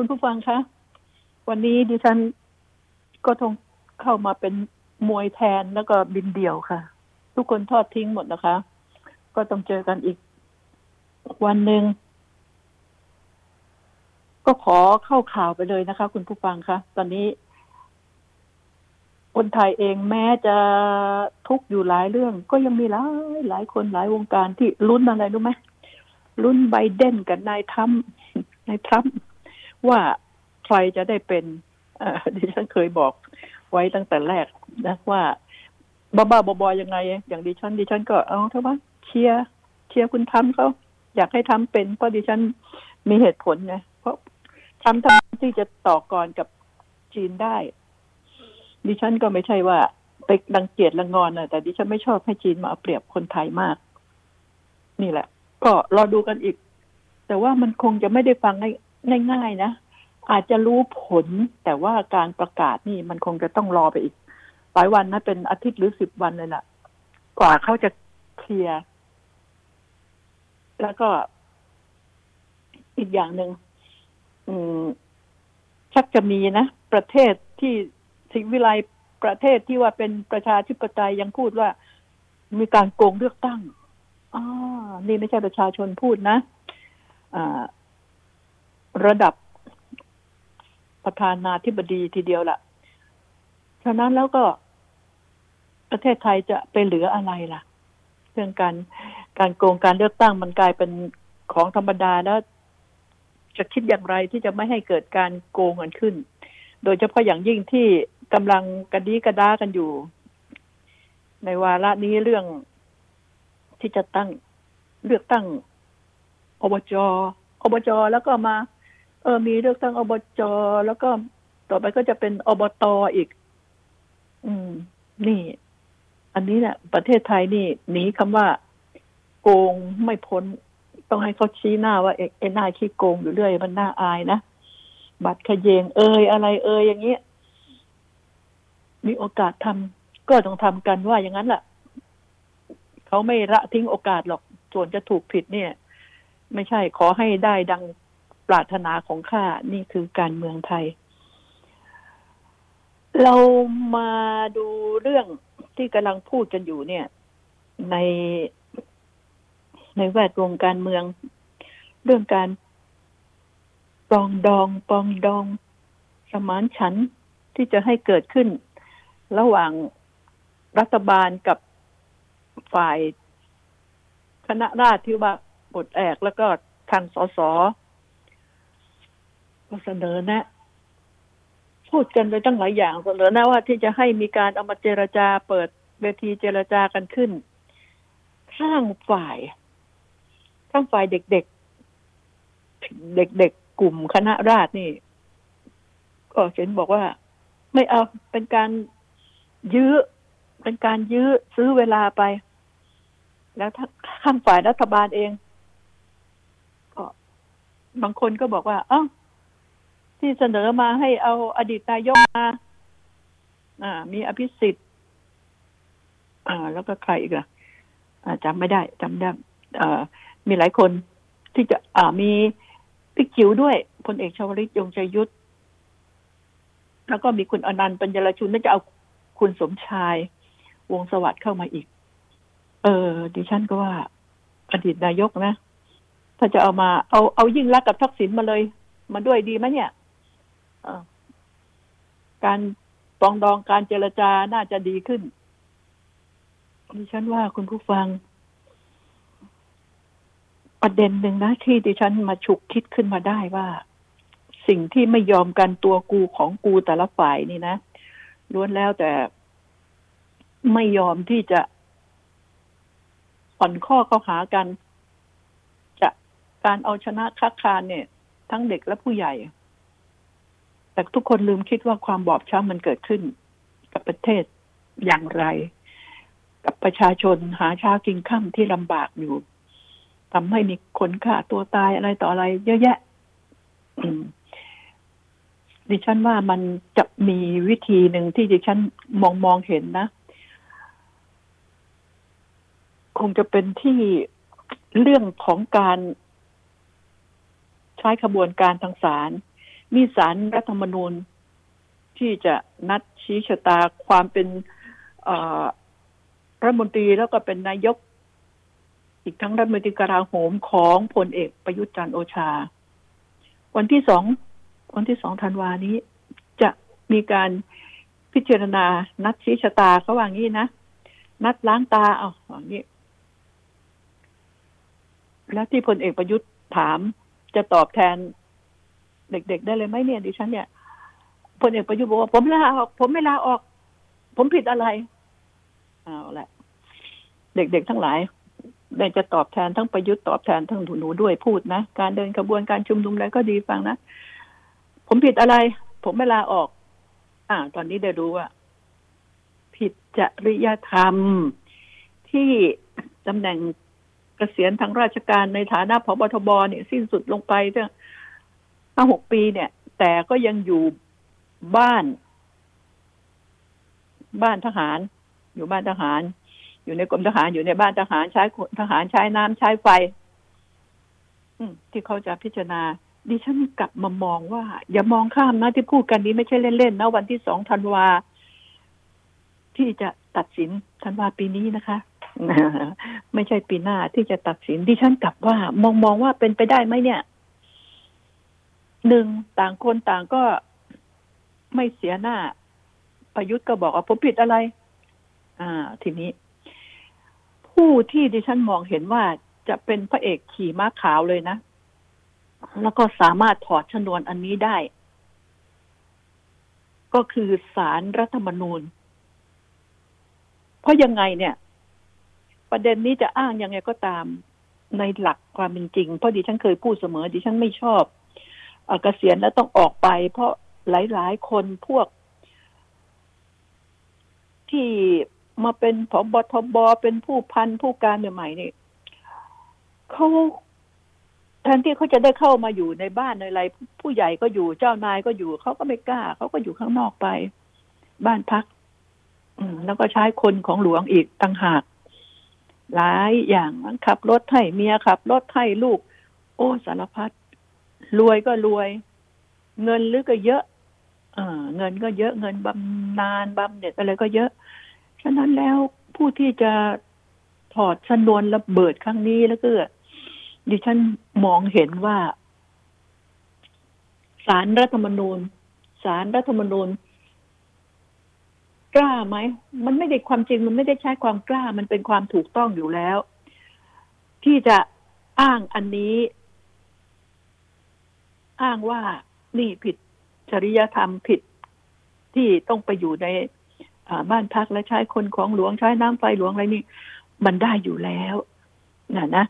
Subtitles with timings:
[0.00, 0.58] คุณผู้ฟังคะ
[1.48, 2.18] วันนี้ดิฉัน
[3.26, 3.52] ก็ทง
[4.02, 4.54] เข้ามาเป็น
[5.08, 6.80] มวยแทนแล้วก็บินเดี่ยวค่ะ
[7.34, 8.54] ทุกคนทอดทิ้งหมดนะคะ
[9.34, 10.16] ก็ต้องเจอกันอีก
[11.44, 11.82] วันหนึ่ง
[14.46, 17.26] ก็ขอเข้าข่าวไปเลยนะคะ คุณผู้ฟังคะตอนนี้
[19.36, 20.56] คนไทยเองแม้จะ
[21.48, 23.04] ทุกข์อยู่หลายเรื่อง ก็ยังมีหลา
[23.38, 25.50] ยหลายคนหลายวงการที่ลุ้นอะไรรู้ไหม
[26.42, 28.00] ลุ้นไบเดนกับนายทรัมป์
[28.70, 29.14] นายทรัมป์
[29.88, 30.00] ว่า
[30.64, 31.44] ใครจะได้เป็น
[32.36, 33.12] ดิฉันเคยบอก
[33.72, 34.46] ไว้ตั้งแต่แรก
[34.86, 35.22] นะว่า
[36.16, 36.96] บ้าๆบอๆยังไง
[37.28, 38.74] อย่างดิฉันดิฉันก็เอาเท่าว่า
[39.04, 39.44] เชียร์
[39.88, 40.66] เชียร์คุณทำเขา
[41.16, 42.40] อยากให้ทำเป็น เพราะดิฉัน
[43.08, 44.16] มีเหตุผลไงเพราะ
[44.84, 46.48] ทำทำที่จะต่อกรกับ
[47.14, 47.56] จีนได้
[48.86, 49.78] ดิฉันก็ไม่ใช่ว่า
[50.26, 53.76] ไปดังเกียจละงอนนะแต่ดิฉันไม่ชอบให้จีนมาเอาเปรียบคนไทยมาก
[55.02, 55.26] นี่แหละ
[55.64, 56.56] ก็รอดูกันอีก
[57.26, 58.54] แต่ว่ามันคงจะไม่ได้ฟัง
[59.32, 59.70] ง่ายๆนะ
[60.30, 61.26] อาจจะรู้ผล
[61.64, 64.14] แต่ว่าการประกาศนี่มันคงจะต้องรอไปอีก
[64.74, 66.62] หลายวันนะเป็นอาทิตย์หรือสิบวันเลยล่ะ
[67.38, 67.90] กว่าเขาจะ
[68.38, 68.80] เคลียร์
[70.82, 71.08] แล้วก็
[72.98, 73.50] อีกอย่างหนึ่ง
[74.48, 74.84] อืม
[75.94, 77.74] ชักจะมีนะ ประเทศที่
[78.32, 78.68] สิวิไล
[79.24, 81.68] ประเทศที่ว่าเป็นประชาธิปไตยยังพูดว่า
[82.58, 83.60] มีการโกงเลือกตั้ง
[84.34, 84.42] อ๋อ
[85.06, 87.64] นี่ไม่ใช่ประชาชนพูดนะะ
[89.06, 89.34] ระดับ
[91.04, 92.58] ประธานาธิบดีทีเดียวละ่ะ
[93.84, 94.44] ฉะนั้นแล้วก็
[95.90, 97.60] ประเทศไทยจะไปเหลืออะไรล่ะ
[98.32, 98.74] เรื่องการ
[99.38, 100.90] การโกงการเลือกตั้งมันกลายเป็น
[101.52, 102.38] ของธรรมดาแล้ว
[103.56, 106.14] จะคิดอย่างไรที่จะไม่ให้เกิดการโกงกันขึ้น
[106.84, 107.86] โดยเฉพาะอย่างยิ่งที่
[108.34, 109.90] กำลังกระดีกระด้ากันอยู่
[111.44, 112.44] ในวาระนี้เรื่อง
[113.80, 114.28] ที่จะตั้ง
[115.06, 115.44] เลือกตั้ง
[116.62, 117.06] อบจอ
[117.72, 118.54] บจแล้วก็มา
[119.28, 120.40] ออมีเลือกตั้งอบจ
[120.86, 121.10] แล้วก็
[121.70, 122.84] ต่อไปก็จะเป็นอบต
[123.14, 123.28] อีก
[124.46, 124.70] อืม
[125.26, 125.40] นี่
[126.34, 128.46] อันนี้แหละประเทศไทยนี่หนีคำว่า
[129.42, 129.74] โกง
[130.04, 130.44] ไม่พ้น
[131.10, 134.38] ต้องให้เขาชี้หน้าว่าเอ็นนายขี้โกงอยู่เรื่อยมันน่าอายนะ
[135.24, 137.20] บัตรขยเยงเอยอะไร เอยอย่างเงี้ย
[139.06, 141.62] มีโอกาสทำก็ต้องทำกันว่าอย่างนั้นแหละ
[143.06, 145.70] เขาไม่ละทิ้งโอกาสหรอกส่วนจะถูกผิดเนี่ย
[146.54, 147.82] ไม่ใช่ขอให้ได้ดัง
[148.48, 150.84] ปรารถนาของข้านี่คือการเมืองไทย
[153.22, 153.34] เรา
[153.96, 154.12] มา
[154.56, 154.66] ดู
[155.02, 155.26] เรื่อง
[155.76, 157.06] ที่กำลังพูดกันอยู่เนี่ย
[157.90, 157.96] ใน
[159.96, 161.02] ในแวดวงการเมือง
[162.04, 162.48] เรื่องการ
[164.10, 165.44] ปองดองปองดอง
[166.32, 166.94] สมานฉัน
[167.54, 168.48] ที่จะให้เกิดขึ้น
[169.38, 169.70] ระหว่าง
[170.78, 171.58] รัฐบาลกับ
[172.74, 172.98] ฝ่าย
[174.48, 175.32] คณะราษฎรที่ว่า
[175.74, 176.46] บทแอกแล้วก็
[176.90, 177.38] ทางสส
[179.68, 180.44] ก็เสนอแนะ
[181.90, 185.68] พูดกันไปตั้งหลายอย่างเสนอแนะว่าที่จะให้มีการเอามาเจรจาเปิด
[186.00, 187.30] เวทีเจรจากันขึ้น
[188.56, 189.38] ข้างฝ่าย
[190.70, 194.90] ข้างฝ่ายเด็กๆ เด็กๆ กลุ่มคณะราษฎรนี่
[196.34, 197.04] ก็เห็นบอกว่า
[197.74, 198.00] ไม่เอา
[198.32, 198.70] เป็นการ
[199.74, 199.92] ยื้อ
[200.62, 202.22] เป็นการยื้อซื้อเวลาไป
[203.56, 203.70] แล้ว
[204.22, 205.30] ข้างฝ่ายรัฐบาลเอง
[206.94, 207.04] ก็
[208.02, 209.02] บางคนก็บอกว่าอ้า
[210.18, 212.46] ที่เสนอมาให้เอาอดีตนายกมา
[213.82, 214.84] อ่า มีอภิสิทธิ์
[216.48, 217.46] อ่า แล้วก็ใครอีกล่ะ
[218.44, 219.30] จำไม่ได้จำได้
[219.80, 220.00] อ่า
[220.48, 220.90] มีหลายคน
[221.54, 222.30] ที่จะ อ่า มี
[223.14, 225.32] พิกจิ๋วด้วยพลเอกชวลิตยงใจยุทธ
[227.08, 228.80] แล้วก็มีคุณอนันต์ปัญญรชุนน่าจะเอา
[229.38, 230.16] คุณสมชาย
[230.92, 231.86] วงสวัสดิ์เข้ามาอีก
[232.82, 233.92] เออ ดิฉันก็ว่า
[234.72, 235.54] อดีตนายกนะ
[236.38, 238.62] ถ้าจะเอามาเอาเอายิ่งรักกับทักษิณมาเลย
[239.14, 239.90] มาด้วยดีไหมเนี่ย
[242.44, 242.60] การ
[243.20, 245.22] ปองดองการเจรจาน่าจะดีขึ้น
[246.96, 248.06] ดิฉันว่าคุณผู้ฟัง
[250.82, 253.66] ประเด็นหนึ่งนะที่ดิฉันมาฉุกคิดขึ้นมาได้ว่า
[254.68, 257.76] สิ่งที่ไม่ยอมกันตัวกูของกูแต่ละฝ่ายนี่นะ
[258.52, 259.10] ล้วนแล้วแต่
[260.74, 261.60] ไม่ยอมที่จะ
[263.58, 264.66] ผ่อนข้อเข้าหากัน
[266.00, 266.08] จะ
[266.64, 268.06] การเอาชนะคักคานเนี่ย
[268.50, 269.32] ทั้งเด็กและผู้ใหญ่
[270.98, 273.22] แต่ทุกคนลืมคิดว่าความบอบช้ำมันเกิดขึ้น
[273.92, 274.42] กับประเทศ
[275.06, 275.44] อย่างไร
[276.64, 279.34] กับประชาชนหาเช้ากินข้าที่ลำบากอยู่
[280.32, 282.98] ทำให้มีคนฆ่าตัวตายอะไรต่ออะไร เยอะแยะ
[285.88, 286.60] ดิฉันว่ามัน
[286.98, 288.78] จะมีวิธีหนึ่งที่ดิฉัน
[289.22, 290.06] มองมองเห็นนะ
[293.18, 294.00] คงจะเป็นที่
[295.00, 295.98] เรื่องของการ
[297.98, 299.32] ใช้ขบวนการทางศาล
[299.94, 301.12] มีสารรัฐธรรมนูญ
[302.18, 302.54] ที่จะ
[302.88, 304.46] นัดชี้ชะตาความเป็น
[306.62, 307.96] รัฐมนตรีแล้วก็เป็นนายก
[309.24, 312.50] อีกทั้งรัฐมนตรีกราโหมของพลเอกประยุทธ์จันโอชา
[313.76, 314.24] วันที่สอง
[314.94, 315.96] วันที่สองธันวานี้
[316.62, 316.70] จะ
[317.12, 317.50] มีการ
[318.32, 318.84] พิจารณา
[319.24, 320.66] นัดชี้ชะตาเขาว่างี้นะ
[321.44, 322.82] นัดล้างตาเอาอย่างนี้
[325.52, 326.98] แล้วที่พลเอกประยุทธ์ถาม
[327.54, 328.16] จะตอบแทน
[329.30, 330.66] เด็ก ๆ ได้เลยไหมเนี่ยดิฉันเนี่ย
[331.60, 333.60] พลเอกประยุทธ์บอกว่าผมลาออกผมไม่ลาออก
[334.36, 334.86] ผมผิดอะไร
[336.04, 336.48] เอาละ
[337.56, 338.18] เด็กๆทั้งหลาย
[338.98, 343.96] ได้จะตอบแทนทั้งประยุทธ์ตอบแทนทั้งหนูด้วยพูดนะการเดินขบวนการชุมนุมอะไรก็ดีฟังนะ
[345.08, 345.54] ผมผิดอะไร
[346.04, 346.68] ผมไม่ลาออก
[347.50, 348.46] อ่า ตอนนี้ได้รู้ว่า
[349.76, 351.14] ผิดจริยธรรม
[352.30, 352.50] ที่
[353.26, 353.58] ตำแหน่ง
[354.36, 357.88] เกษียณทางราชการในฐานะพบทบเนี่ยสิ้นสุดลงไปตั้ง
[358.98, 360.82] ห้าหกปีเนี่ย แต่ก็ยังอยู่
[361.76, 362.04] บ้าน
[364.42, 364.98] บ้านทหาร
[365.56, 366.20] อยู่บ้านทหาร
[366.84, 368.42] อยู่ในกรมทหารอยู่ในบ้านทหารใช้
[368.80, 369.88] ทหารใช้น้ำใช้ไฟ
[371.90, 372.82] ที่เขาจะพิจารณา
[373.28, 378.06] ดิฉันกลับมามองว่า อย่ามองข้ามนะที่พูดกันนี้ไม่ใช่เล่นๆนะวันที่สองธันวา
[379.76, 380.70] ที่จะตัดสิน
[381.04, 381.98] ธันวาปีนี้นะคะ
[383.34, 387.20] ไม่ใช่ปีหน้าที่จะตัดสินดิฉันกลับว่ามองมองว่าเป็นไปได้ไหมเนี่ย
[389.08, 389.26] หนึ่ง
[389.58, 390.42] ต่างคนต่างก็
[391.74, 392.36] ไม่เสียหน้า
[393.34, 394.56] ประยุทธ์ก็บอกว่าผมผิดอะไร
[395.60, 395.70] อ่า
[396.02, 396.30] ทีนี้
[397.70, 399.24] ผู้ที่ดิฉันมองเห็นว่า
[399.68, 401.56] จะเป็นพระเอกขี่ม้าขาวเลยนะ
[402.82, 404.76] แล้วก็สามารถถอดชนวนอันนี้ได้
[407.14, 408.80] ก็คือสารรัฐธรรมนูญ
[410.80, 411.54] เพราะยังไงเนี่ย
[412.70, 414.24] ประเด็นนี้จะอ้างยังไงก็ตาม
[414.98, 418.02] ในหลักความเป็นจริง เพราะดิฉันเคยพูดเสมอ ดิฉันไม่ชอบ
[419.02, 420.52] เกษียณแล้วต้องออกไป เพราะ
[420.90, 422.06] หลาย ๆ คนพวก
[424.70, 424.88] ที่
[425.64, 428.70] มาเป็นผบทบเป็นผู้พันผู้การใหม่ๆนี่
[430.12, 430.28] เขา
[431.62, 433.62] แทนที่เขาจะได้เข้ามาอยู่ในบ้านในอะไร
[434.00, 437.26] ผู้ใหญ่ก็อยู่เจ้านายก็อยู่เขาก็ไม่กล้าเขาก็อยู่ข้างนอกไป
[438.26, 438.64] บ้านพัก
[439.86, 441.82] แล้วก็ใช้คนของหลวงอีกต่างหาก
[442.94, 443.70] หลายอย่าง
[444.06, 445.98] ขับรถให้เมียขับรถให้ลูก
[446.56, 447.30] โอ้สารพัด
[448.18, 448.88] รวยก็รวย
[449.84, 450.62] เงินหรือก็เยอะ
[451.76, 454.50] เงินก็เยอะเงินบำนาญบำเหน็จอะไรก็เยอะ
[455.22, 455.76] ฉะนั้นแล้ว
[456.16, 456.72] ผู้ที่จะ
[457.74, 459.70] ถอดชนวนระเบิดครั้งนี้แล้วก็
[460.70, 460.98] ดิฉัน
[461.44, 462.18] มองเห็นว่า
[464.46, 465.38] สารรัฐธรรมนูญ
[466.04, 466.88] สารรัฐธรรมนูญ
[468.96, 469.36] กล้าไหม
[469.84, 473.16] มันไม่ได้ความจริงมันไม่ได้ใช้ความกล้ามันเป็นความถูกต้องอยู่แล้ว
[474.44, 474.76] ที่จะ
[475.40, 476.14] อ้างอันนี้
[478.62, 479.00] อ้างว่า
[479.58, 479.96] นี่ผิด
[480.50, 481.40] จริยธรรมผิด
[482.34, 483.26] ที่ต้องไปอยู่ใน
[484.30, 486.82] บ้านพักและใช้คนของหลวงใช้น้ำไฟหลวงอะไรนี่
[487.44, 488.34] มันได้อยู่แล้ว
[489.16, 489.44] นะนะ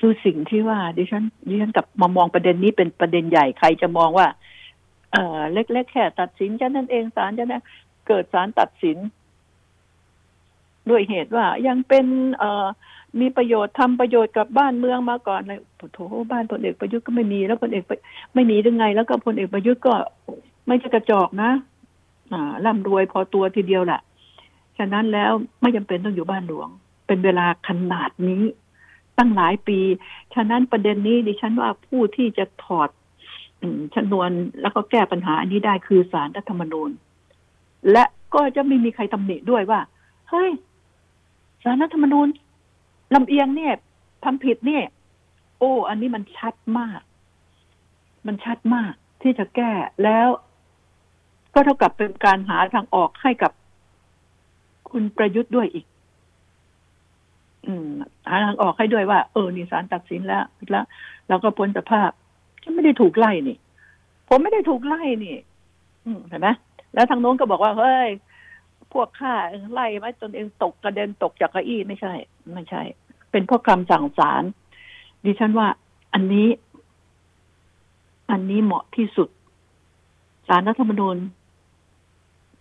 [0.00, 4.28] คือสิ่งที่ว่าดิฉันดิฉันกับมามองประเด็นนี้เป็นประเด็นใหญ่ใครจะมองว่า
[5.12, 7.62] เออเล็กๆแค่ตัดสินจะนั่นเองศาลจะนะ
[8.08, 8.98] เกิดศาลตัดสิน
[10.90, 12.06] ด้วยเหตุว่ายังเป็น
[12.38, 12.66] เออ
[13.20, 15.60] มีประโยชน์ทำประโยชน์กับบ้านเมืองมาก่อนเลย
[15.94, 15.98] โถ
[16.30, 17.84] บ้านพลเอกประยุทธ์ก็ไม่มีแล้วพลเอก
[18.34, 19.94] ไม่มียังไง แล้วก็พลเอกประยุทธ์ก็
[20.66, 21.50] ไม่ใช่กระจอกนะ
[22.32, 24.00] อ่าร่ำรวยพอตัวทีเดียวแหละ
[24.78, 26.68] ฉะนั้นแล้วไม่จำเป็นต้องอยู่บ้านหลวง
[27.06, 28.42] เป็นเวลาขนาดนี้
[29.18, 29.78] ตั้งหลายปี
[30.34, 32.88] ฉะนั้นประเด็นนี้ดิฉันว่าผู้ที่จะถอด
[33.94, 34.30] ชนวน
[34.62, 36.90] แล้วก็แก้ปัญหาอันนี้ได้คือสารรัฐธรรมนูญ
[37.92, 39.80] และก็จะไม่มีใครตำหนิด้วยว่า
[40.30, 40.50] เฮ้ย
[41.62, 42.28] สารรัฐธรรมนูญ
[43.14, 43.74] ลำเอียงเนี่ย
[44.24, 44.84] ทำผิดเนี่ย
[45.58, 47.00] โอ้ อันนี้มันชัดมาก
[48.26, 48.92] มันชัดมาก
[49.22, 49.72] ที่จะแก้
[50.04, 50.28] แล้ว
[51.54, 53.52] ก็เท่ากับเป็นการหาทางออกให้กับ
[54.90, 55.86] คุณประยุทธ์ด้วยอีก
[57.66, 57.88] อืม
[58.28, 60.84] หาทางออกให้ด้วยว่า เออ นี่ศาลตัดสินแล้วแล้ว
[61.28, 62.10] เราก็พ้นสภาพ
[62.62, 63.56] ฉันไม่ได้ถูกไล่นี่
[64.28, 65.36] ผมไม่ได้ถูกไล่นี่
[66.04, 66.48] อืมเห็นไหม
[66.94, 68.08] แล้วทางโน้นก็บอกว่าเฮ้ย
[68.92, 69.34] พวกข้า
[69.72, 72.12] ไล่ไหมตนเองตกกระเด็นตกจากเก้าอี้ไม่ใช่
[72.54, 72.82] ไม่ใช่
[73.32, 74.42] เป็นพวกคำสั่งศาล
[75.24, 75.68] ดิฉันว่า
[76.12, 76.48] อันนี้
[78.30, 79.28] อันนี้เหมาะที่สุด
[80.48, 81.16] ศาลรัฐธรรมนูญ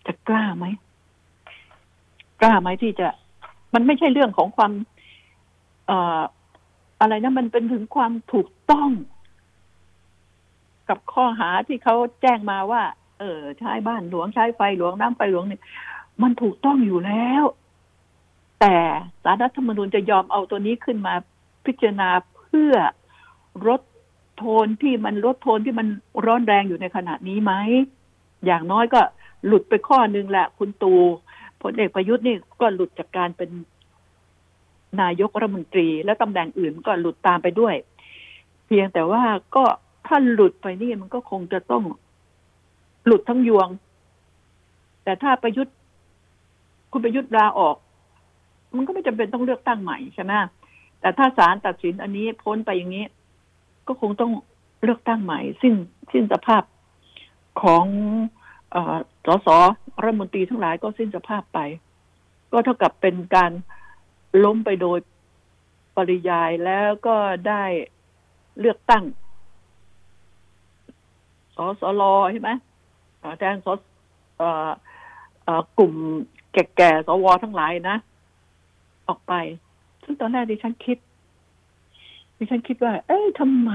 [0.06, 0.66] จะกล้าไหม
[2.42, 3.08] กล้าไหมที่จะ
[3.74, 4.72] มันไม่ใช่เรื่องของความ
[5.88, 6.22] เอ่อ
[7.00, 8.90] อะไรนะมันเป็นถึงความถูกต้อง
[10.90, 12.84] กับข้อหาที่เขาแจ้งมาว่า
[13.20, 15.62] เออใช้บ้านหลวงใช้ไฟหลวงน้ำไฟหลวงเนี่ย
[16.22, 17.44] มันถูกต้องอยู่แล้ว
[18.62, 18.76] แต่
[19.24, 21.14] สารรัฐธรรมนูญจะยอมเอาตัวนี้ขึ้นมา
[21.66, 22.74] พิจารณาเพื่อ
[23.68, 23.82] ลด
[24.38, 25.88] โทนที่มันลดโทนที่มัน
[26.26, 27.54] ร้อนแรงอยู่ในขณะนี้ไหม
[28.46, 29.02] อย่างน้อยก็
[29.46, 30.94] หลุดไปข้อหนึ่งแหละคุณตู
[31.62, 33.50] พลเอกประยุทธ์นี่ก็หลุดจากการเป็น
[35.02, 37.76] นายกรัฐมนตรี และตำแหน่งอื่นก็หลุดตามไปด้วย
[38.66, 39.24] เพียงแต่ว่า
[39.56, 39.64] ก็
[40.08, 41.84] ถ้าหลุดไปนี่มันก็คงจะต้อง
[43.06, 43.68] หลุดทั้งยวง
[45.04, 45.76] แต่ถ้าประยุทธ์
[46.92, 47.76] คุณประยุทธ์ลาออก
[48.76, 50.34] มันก็ไม่จำเป็นต้องเลือกตั้งใหม่ใช่ไหม
[51.00, 53.06] แต่ถ้าศาลตัดสินอันนี้พ้นไปอย่างนี้
[53.88, 54.32] ก็คงต้อง
[54.84, 55.74] เลือกตั้งใหม่สิ้น
[56.14, 56.64] สิ้นสภาพ
[57.62, 57.86] ของ
[58.76, 58.78] อ
[59.26, 59.48] สส
[60.04, 61.60] รัฐมนตรีทั้งหลายก็สิ้นสภาพไป
[62.52, 63.52] ก็เท่ากับเป็นการ
[64.44, 65.00] ล้มไปโดย
[65.96, 67.16] ปริยายแล้วก็
[67.48, 67.64] ได้
[68.60, 69.04] เลือกตั้ง
[71.56, 72.02] สสล
[72.32, 72.52] ใช่ไหม
[73.38, 73.68] แทนส
[75.78, 75.94] กลุ่ม
[76.54, 77.98] แก่ๆสวทั้งหลายนะ
[79.08, 79.34] ออกไป
[80.04, 80.98] ซึ่งตอนแรกดิฉันคิด
[82.38, 83.72] ดิฉันคิดว่า เอ้ยทำไม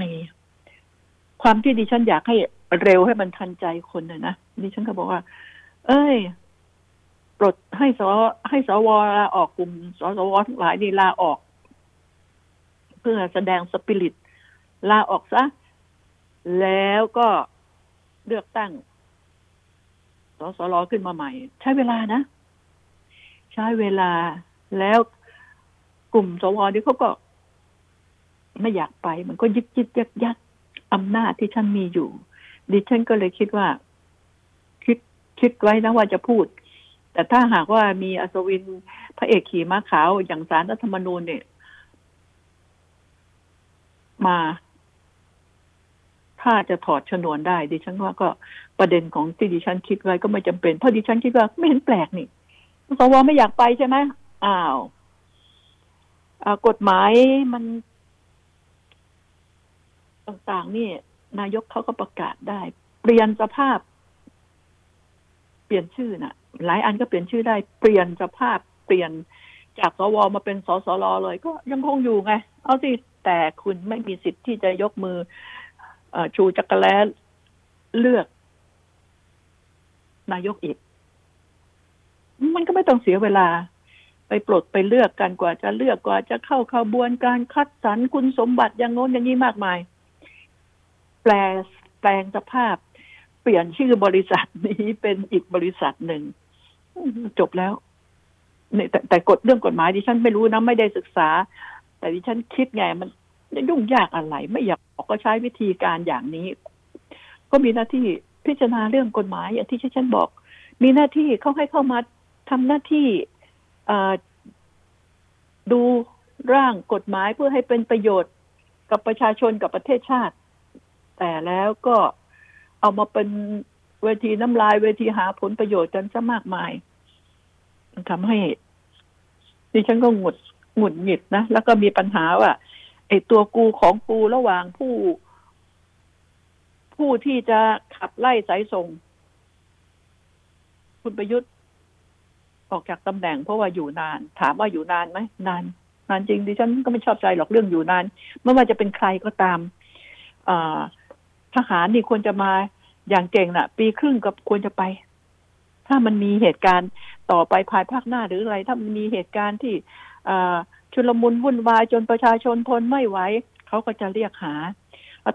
[1.42, 2.36] ความที่ดิฉันอยากให้
[2.82, 5.20] เร็วให้มันทันใจคนน่ะนะดิฉันก็บอกว่า
[5.86, 6.16] เอ้ย
[7.38, 8.02] ปลดให้ส
[8.48, 11.38] ให้สวลาออกกลุ่มสสวทั้งหลายนี่ลาออก
[13.00, 14.14] เพื่อแสดงสปิริต
[14.90, 15.42] ลาออกซะ
[16.60, 17.28] แล้วก็
[18.26, 18.72] เลือกตั้ง
[20.38, 21.30] สสรขึ้นมาใหม่
[21.60, 22.20] ใช้เวลานะ
[23.52, 24.10] ใช้เวลา
[24.78, 24.98] แล้ว
[26.16, 27.10] กลุ่มสวนี่เขาก็
[28.60, 30.36] ไม่อยากไป มันก็ยึดยึดยักยัก
[30.94, 32.08] อำนาจที่ฉันมีอยู่
[32.72, 33.66] ดิฉันก็เลยคิดว่า
[34.84, 34.98] คิด
[35.40, 36.46] คิดไว้นะว่าจะพูด
[37.12, 38.62] แต่ถ้าหากว่ามีอัศวิน
[39.18, 41.44] พระเอกขี่ม้าขาวอย่างสารรัฐธรรมนูญเนี่ย
[44.26, 44.38] มา
[46.42, 48.28] ถ้าจะถอดชนวนได้ ดิฉันว่าก็
[48.78, 52.26] ประเด็นของที่ดิฉันคิดไว้ก็ไม่จำเป็น เพราะดิฉันคิดว่าไม่เห็นแปลกนี่
[52.98, 53.96] สวไม่อยากไปใช่ไหม
[54.44, 54.76] อ้าว
[56.66, 57.12] กฎหมาย
[57.52, 57.64] มัน
[60.28, 60.88] ต่างๆ นี่
[61.40, 62.60] นายกเขาก็ประกาศได้
[63.02, 63.78] เปลี่ยนสภาพ
[65.66, 66.34] เปลี่ยนชื่อนะ่ะ
[66.66, 69.10] หลายอันก็เปลี่ยนชื่อได้ เปลี่ยนสภาพ เปลี่ยน
[69.78, 72.32] จากสวมาเป็นสสรเลย ก็ยังคงอยู่ไง
[72.64, 72.90] เอาสิ
[73.24, 75.16] แต่คุณไม่มีสิทธิ์ที่จะยกมือ
[76.36, 76.96] ชูจักรแล้
[77.98, 78.26] เลือก
[80.32, 80.76] นายกอีก
[82.54, 83.46] มันก็ไม่ต้องเสียเวลา
[84.28, 89.78] ไปปลดไปเลือกกันกว่าจะเลือกกว่าจะเข้าขบวนการคัดสรรคุณสมบัติอย่างโน้นอย่างนี้มากมาย
[91.22, 91.32] แปล
[92.00, 92.76] แปลงสภาพ
[93.42, 96.22] เปลี่ยนชื่อบริษัทนี้เป็นอีกบริษัทหนึ่ง
[97.38, 97.72] จบแล้ว
[98.74, 101.28] เนี่ยแต่แต่กฎเรื่องกฎหมายดิฉันไม่รู้นะไม่ได้ศึกษา
[101.98, 103.08] แต่ดิฉันคิดไงมัน
[103.68, 106.46] ยุ่งยากอะไร ไม่อยากออกก็ใช้วิธีการอย่างนี้
[107.50, 108.06] ก็มีหน้าที่
[108.46, 110.28] พิจารณาเรื่องกฎหมายอย่างที่ฉันบอก
[110.82, 111.98] มีหน้าที่เขาให้เข้ามา
[112.50, 113.06] ทำหน้าที่
[115.72, 115.80] ดู
[116.54, 118.32] ร่างกฎหมายเพื่อให้เป็นประโยชน์
[118.90, 120.34] กับประชาชนกับประเทศชาติ
[121.18, 121.96] แต่แล้วก็
[122.80, 123.28] เอามาเป็น
[124.02, 126.70] เวทีน้ำลายเวทีหาผลประโยชน์กันซะมากมาย
[128.10, 128.38] ทำให้
[129.72, 130.36] ดิฉันก็หงุด
[130.76, 132.52] หงุดหงิดนะ แล้วก็มีปัญหาว่า
[133.08, 134.92] ไอ้ตัวกูของกูระหว่างผู้
[136.94, 137.60] ผู้ที่จะ
[137.96, 138.86] ขับไล่สายส่ง
[141.02, 141.50] คุณประยุทธ์
[142.70, 145.18] ออกจากตำแหน่งเพราะว่าอยู่นาน ถามว่าอยู่นานไหม
[145.48, 145.62] นาน
[146.08, 148.04] นานจริงดิฉันก็ไม่ชอบใจหรอกเรื่องอยู่นาน
[148.42, 149.58] ไม่ว่าจะเป็นใครก็ตาม
[151.56, 152.52] ทหารนี่ควรจะมา
[153.10, 154.82] อย่างเก่งนะ่ะ ปีครึ่งก็ควรจะไป
[155.88, 156.90] ถ้ามันมีเหตุการณ์
[157.32, 159.74] ต่อไปภายภาคหน้าหรืออะไร ถ้ามันมีเหตุการณ์ที่
[160.92, 163.18] ชุลมุนวุ่นวายจนประชาชนทนไม่ไหว
[163.68, 164.54] เขาก็จะเรียกหา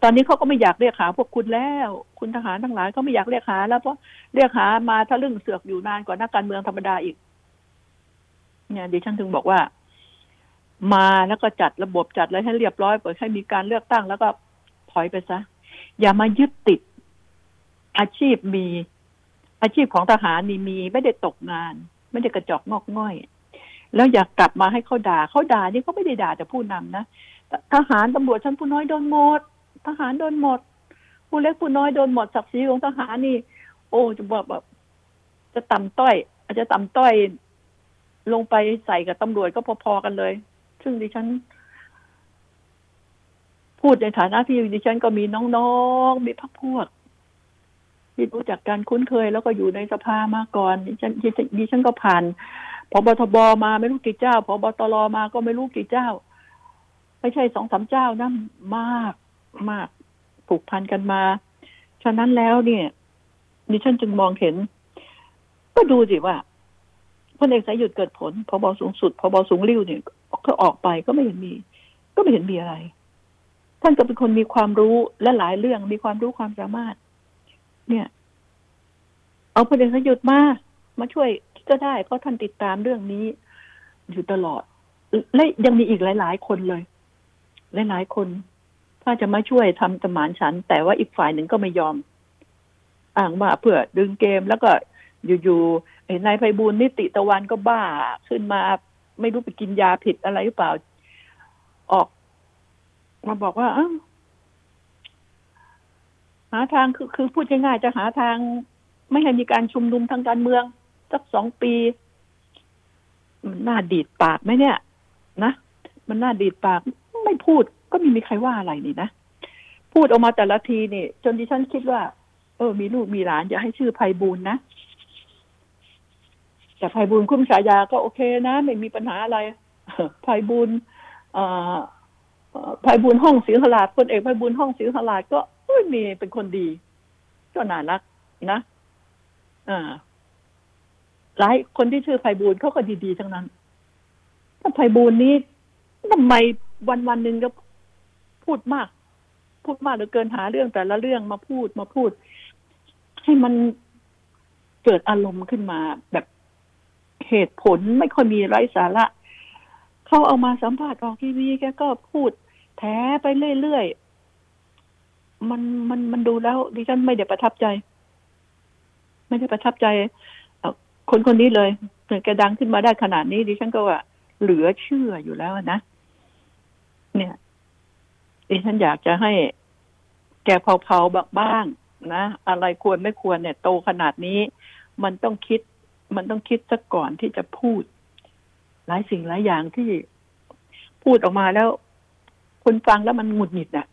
[0.03, 3.97] ตอนนี้เขาก็ไม่อยากเรียกหาพวกคุณแล้ว คุณทหารทั้งหลายเขาไม่อยากเรียกหา แล้วเพราะ
[4.35, 7.15] เรียกหามาถ้าเรื่องเสือกอยู่นานกว่านักการเมืองธรรมดาอีก
[8.71, 9.59] เนี่ยดิฉันถึงบอกว่า
[10.93, 14.27] มาแล้วก็จัดระบบจัดอะไรให้เรียบร้อยเปิดให้มีการเลือกตั้งแล้วก็
[14.91, 15.39] ถอยไปซะ
[15.99, 16.79] อย่ามายึดติด
[17.99, 18.67] อาชีพมี
[19.61, 21.73] อาชีพของทหารนี่มี ไม่ได้ตกงาน
[22.11, 23.15] ไม่ได้กระจอกงอกง่อย
[23.95, 27.03] แล้วอยากกลับมาให้เขาด่าเขาด่านี่เขาไม่ได้ด่าแต่ผู้นำนะ
[27.73, 29.41] ทหารตำรวจชั้นผู้น้อยโดนหมด
[29.85, 30.59] ทหารโดนหมด
[31.29, 33.37] ผู้เล็กผู้น้อยโดนหมดศักดิ์ศรีของทหารนี่
[33.89, 34.63] โอ้จะบอกแบบ
[35.53, 37.13] จะต่ำต้อย อาจจะต่ำต้อย
[38.33, 40.33] ลงไปใส่กับตำรวจก็พอๆกันเลย
[40.83, 41.27] ซึ่งดิฉัน
[43.81, 45.23] พูดในฐานะที่ดิฉันก็มี
[45.55, 45.73] น้อ
[46.09, 46.87] งๆมีพักพวก
[48.15, 51.11] ที่รู้จักการคุ้นเคยแล้วก็อยู่ในสภามาก่อนดิฉัน
[51.57, 52.23] ดิฉันก็ผ่าน
[52.91, 56.07] พบทบมาไม่รู้กี่เจ้าพบตรมาก็ไม่รู้กี่เจ้า
[57.19, 58.31] ไม่ใช่สองสามเจ้านะ
[58.77, 59.13] มาก
[59.71, 59.87] มาก
[60.47, 61.21] ผูกพันกันมา
[62.03, 62.85] ฉะนั้นแล้วเนี่ย
[63.71, 64.55] ดิฉันจึงมองเห็น
[65.75, 66.35] ก็ดูสิว่า
[67.37, 70.01] พลเอกสายหยุดเกิดผลพบสูงสุดพบสูงริ้วเนี่ย
[70.43, 71.53] เขาออกไปก็ไม่เห็นมี
[72.15, 72.75] ก็ไม่เห็นมีอะไร
[73.81, 76.95] ท่านก็เป็นคนมีความรู้และหลายเรื่องมีความรู้ความสามารถ
[77.89, 78.05] เนี่ย
[79.53, 80.39] เอาประเด็นขยุดมา
[80.99, 81.29] มาช่วย
[81.69, 83.25] ก็ได้ เพราะท่านติดตามเรื่องนี้
[84.11, 84.63] อยู่ตลอด
[85.35, 86.81] และยังมีอีกหลาย ๆ คนเลย
[87.89, 88.27] หลาย ๆ คน
[89.03, 91.95] ถ้าจะมาช่วยทำสมานฉัน แต่ว่าอีกฝ่ายหนึ่งก็ไม่ยอม
[93.17, 94.69] อ้างว่าเพื่อดึงเกมแล้วก็
[95.43, 97.81] อยู่ๆไอ้นายไพบูลนิติตะวันก็บ้า
[98.29, 98.59] ขึ้นมา
[99.19, 100.71] ไม่รู้ไปกินยาผิดอะไรหรือเปล่า
[101.91, 102.07] ออก
[103.27, 103.69] มาบอกว่า
[106.51, 108.35] หาทางคือคือพูดง่ายๆจะหาทาง
[109.11, 110.63] ไม่ให้มีการชุมนุมทางการเมือง
[111.11, 111.73] สักสองปี
[113.45, 114.77] มันน่าดีดปากไหมเนี่ย
[115.43, 115.51] นะ
[116.07, 116.81] มันน่าดีดปาก
[117.25, 119.09] ไม่พูด ก็ไม่มีใครว่าอะไรนี่นะ
[119.93, 122.01] พูดออกมาแต่ละทีนี่ จนดิฉันคิดว่า
[122.57, 124.57] เออ มีลูกมีหลานอย่าให้ชื่อไพบูลนะ
[126.77, 129.37] แต่ไพบูลคุ้มฉายาก็โอเคนะไม่มีปัญหาอะไร
[130.23, 130.69] ไพบูล
[132.81, 135.39] ไพบูลห้องศิลหลาดคนเอกไพบูลห้องศิลหลาดก็
[135.73, 136.67] ไม่มีเป็นคนดี
[137.55, 138.01] ก็น่ารัก
[138.51, 138.59] นะ
[139.69, 139.89] อ่า
[141.39, 143.45] หลายคนที่ชื่อไพบูลเขาก็ดีๆทั้งนั้น
[144.61, 145.33] ถ้าไพบูลนี้
[146.11, 146.33] ทำไม
[146.89, 147.49] วันวันหนึ่งก็
[148.45, 148.87] พูดมาก
[149.65, 152.11] พูดมากเหลือเกินหาเรื่องแต่ละเรื่องมาพูดมาพูด
[153.23, 153.53] ให้มัน
[154.83, 155.79] เกิดอารมณ์ขึ้นมา
[156.11, 156.25] แบบ
[157.29, 159.05] เหตุผลไม่ค่อยมีไร้สาระ
[160.07, 162.31] เขาเอามาสัมภาษณ์ออกทีวีแกก็พูด
[162.77, 162.83] แถ
[163.21, 163.27] ไป
[163.61, 167.65] เรื่อยๆมันมันมันดูแล้ว ดิฉันไม่ได้ประทับใจ
[169.27, 169.87] ไม่ได้ประทับใจ
[171.09, 171.69] คนคนนี้เลย
[172.23, 173.99] แกดังขึ้นมาได้ขนาดนี้ดิฉันก็ว่า
[174.41, 175.79] เหลือเชื่ออยู่แล้วนะ
[177.15, 177.33] เนี่ย
[178.51, 179.31] ดิฉันอยากจะให้
[180.45, 181.65] แกเผาๆบ้าง
[182.13, 184.39] นะ อะไรควรไม่ควรเนี่ย โตขนาดนี้
[185.03, 185.59] มันต้องคิด
[186.15, 187.81] มันต้องคิดซะก่อนที่จะพูด
[188.87, 189.89] หลายสิ่งหลายอย่างที่
[191.03, 191.67] พูดออกมาแล้ว
[192.63, 193.87] คนฟังแล้วมันหงุดหงิดอะ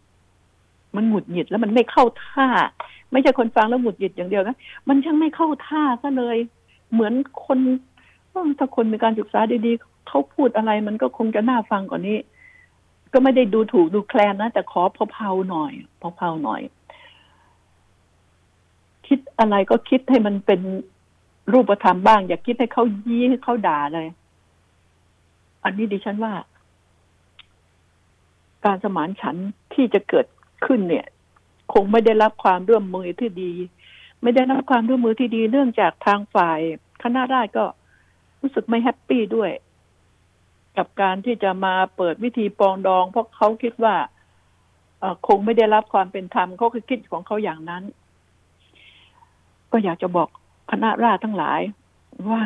[0.96, 2.46] มันหงุดหงิดแล้วมันไม่เข้าท่า
[3.12, 4.56] ไม่ใช่คนฟังแล้วหงุดหงิดอย่างเดียวนะ
[4.88, 6.38] มันช่างไม่เข้าท่าซะเลย
[6.92, 7.12] เหมือน
[7.46, 7.58] คน
[8.58, 12.18] ถ้าคนมีการศึกษาดีๆเขาพูดอะไร มันก็คงจะน่าฟังกว่านี้
[13.12, 15.72] ก็ไม่ได้ดูถูกดูแคลนนะ แต่ขอเผาๆหน่อย
[16.16, 16.62] เผาๆหน่อย
[19.06, 20.60] คิดอะไรก็คิดให้มันเป็น
[21.52, 24.06] รูปธรรมบ้าง อย่าคิดให้เขายี้ให้เขาด่าเลย
[25.64, 26.34] อันนี้ดิฉันว่า
[28.64, 29.36] การสมานฉัน
[29.74, 30.26] ที่จะเกิด
[30.64, 31.06] ขึ้นเนี่ย
[31.72, 33.52] คงไม่ได้รับความร่วมมือที่ดี
[34.22, 36.58] ไม่ได้รับความร่วมมือที่ดี เนื่องจากทางฝ่าย
[37.02, 37.64] คณะราษฎรก็
[38.40, 39.50] รู้สึกไม่แฮปปี้ด้วย
[40.78, 43.94] กับการที่จะมาเปิดวิธีปองดอง เพราะเขาคิดว่า
[45.26, 47.82] คงไม่ได้รับความเป็นธรรมเขาคือคิดของเขาอย่างนั้น
[49.72, 50.28] ก็อยากจะบอก
[50.70, 51.60] คณะราษฎรทั้งหลาย
[52.30, 52.42] ว่า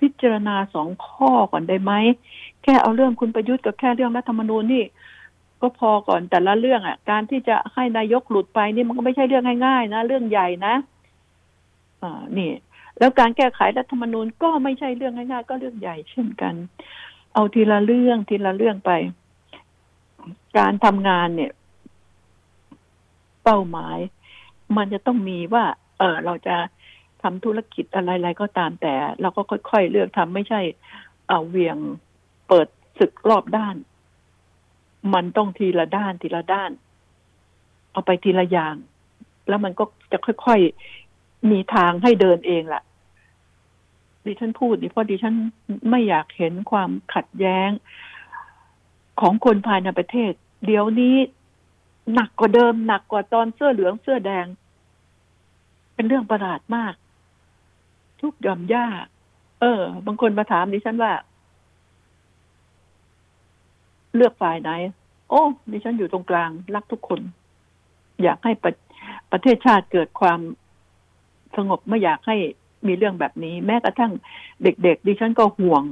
[0.00, 1.92] พิจารณาสองข้อก่อนได้ไหม
[2.62, 4.84] แค่เอาเรื่องคุณประยุทธ์กับแค่เรื่องรัฐธรรมนูญนี่
[5.60, 10.74] ก็พอก่อนแต่ละเรื่องอะ การที่จะให้นายกหลุดไปนี่มันก็ไม่ใช่เรื่องง่ายๆนะเรื่องใหญ่นะ
[12.02, 12.50] อ่านี่
[12.98, 16.54] แล้วการแก้ไขรัฐธรรมนูญก็ไม่ใช่เรื่องง่ายๆก็เรื่องใหญ่เช่นกัน
[17.34, 18.90] เอาทีละเรื่องทีละเรื่องไป
[20.58, 21.52] การทำงานเนี่ย
[23.44, 23.98] เป้าหมาย
[24.76, 25.64] มันจะต้องมีว่า
[25.98, 26.56] เออเราจะ
[27.22, 30.60] ทำธุรกิจอะไรๆก็ตามแต่ เราก็ค่อยๆเลือกทำไม่ใช่
[31.28, 31.76] เอาเวียง
[32.48, 33.76] เปิดศึกรอบด้าน
[35.14, 36.70] มันต้องทีละด้านทีละด้าน
[37.92, 38.74] เอาไปทีละอย่าง
[39.48, 42.82] แล้วมันก็จะค่อยๆมีทางให้เดินเองแหละ
[44.26, 45.34] ดิฉันพูดนี่เพราะดิฉัน
[45.90, 47.70] ไม่อยากเห็นความขัดแย้ง
[49.20, 50.32] ของคนภายในประเทศ
[50.66, 51.16] เดี๋ยวนี้
[52.14, 54.46] หนักกว่าเดิมหนักกว่าตอนเสื้อเหลืองเสื้อแดง
[55.94, 56.94] เป็นเรื่องประหลาดมาก
[58.20, 59.04] ทุกย่อมยาก
[59.60, 61.12] เออ บางคนมาถามดิฉันว่า
[64.14, 64.70] เลือกฝ่ายไหน
[65.28, 67.20] โอ้ดิฉันอยู่ตรงกลาง รักทุกคน
[68.22, 68.72] อยากให้ประ
[69.32, 70.40] ประเทศชาติเกิดความ
[71.56, 72.36] สงบไม่อยากให้
[72.86, 74.12] มีเรื่องแบบนี้ แม้กระทั่ง
[74.62, 75.82] เด็ก ๆ ดิฉันก็ห่วง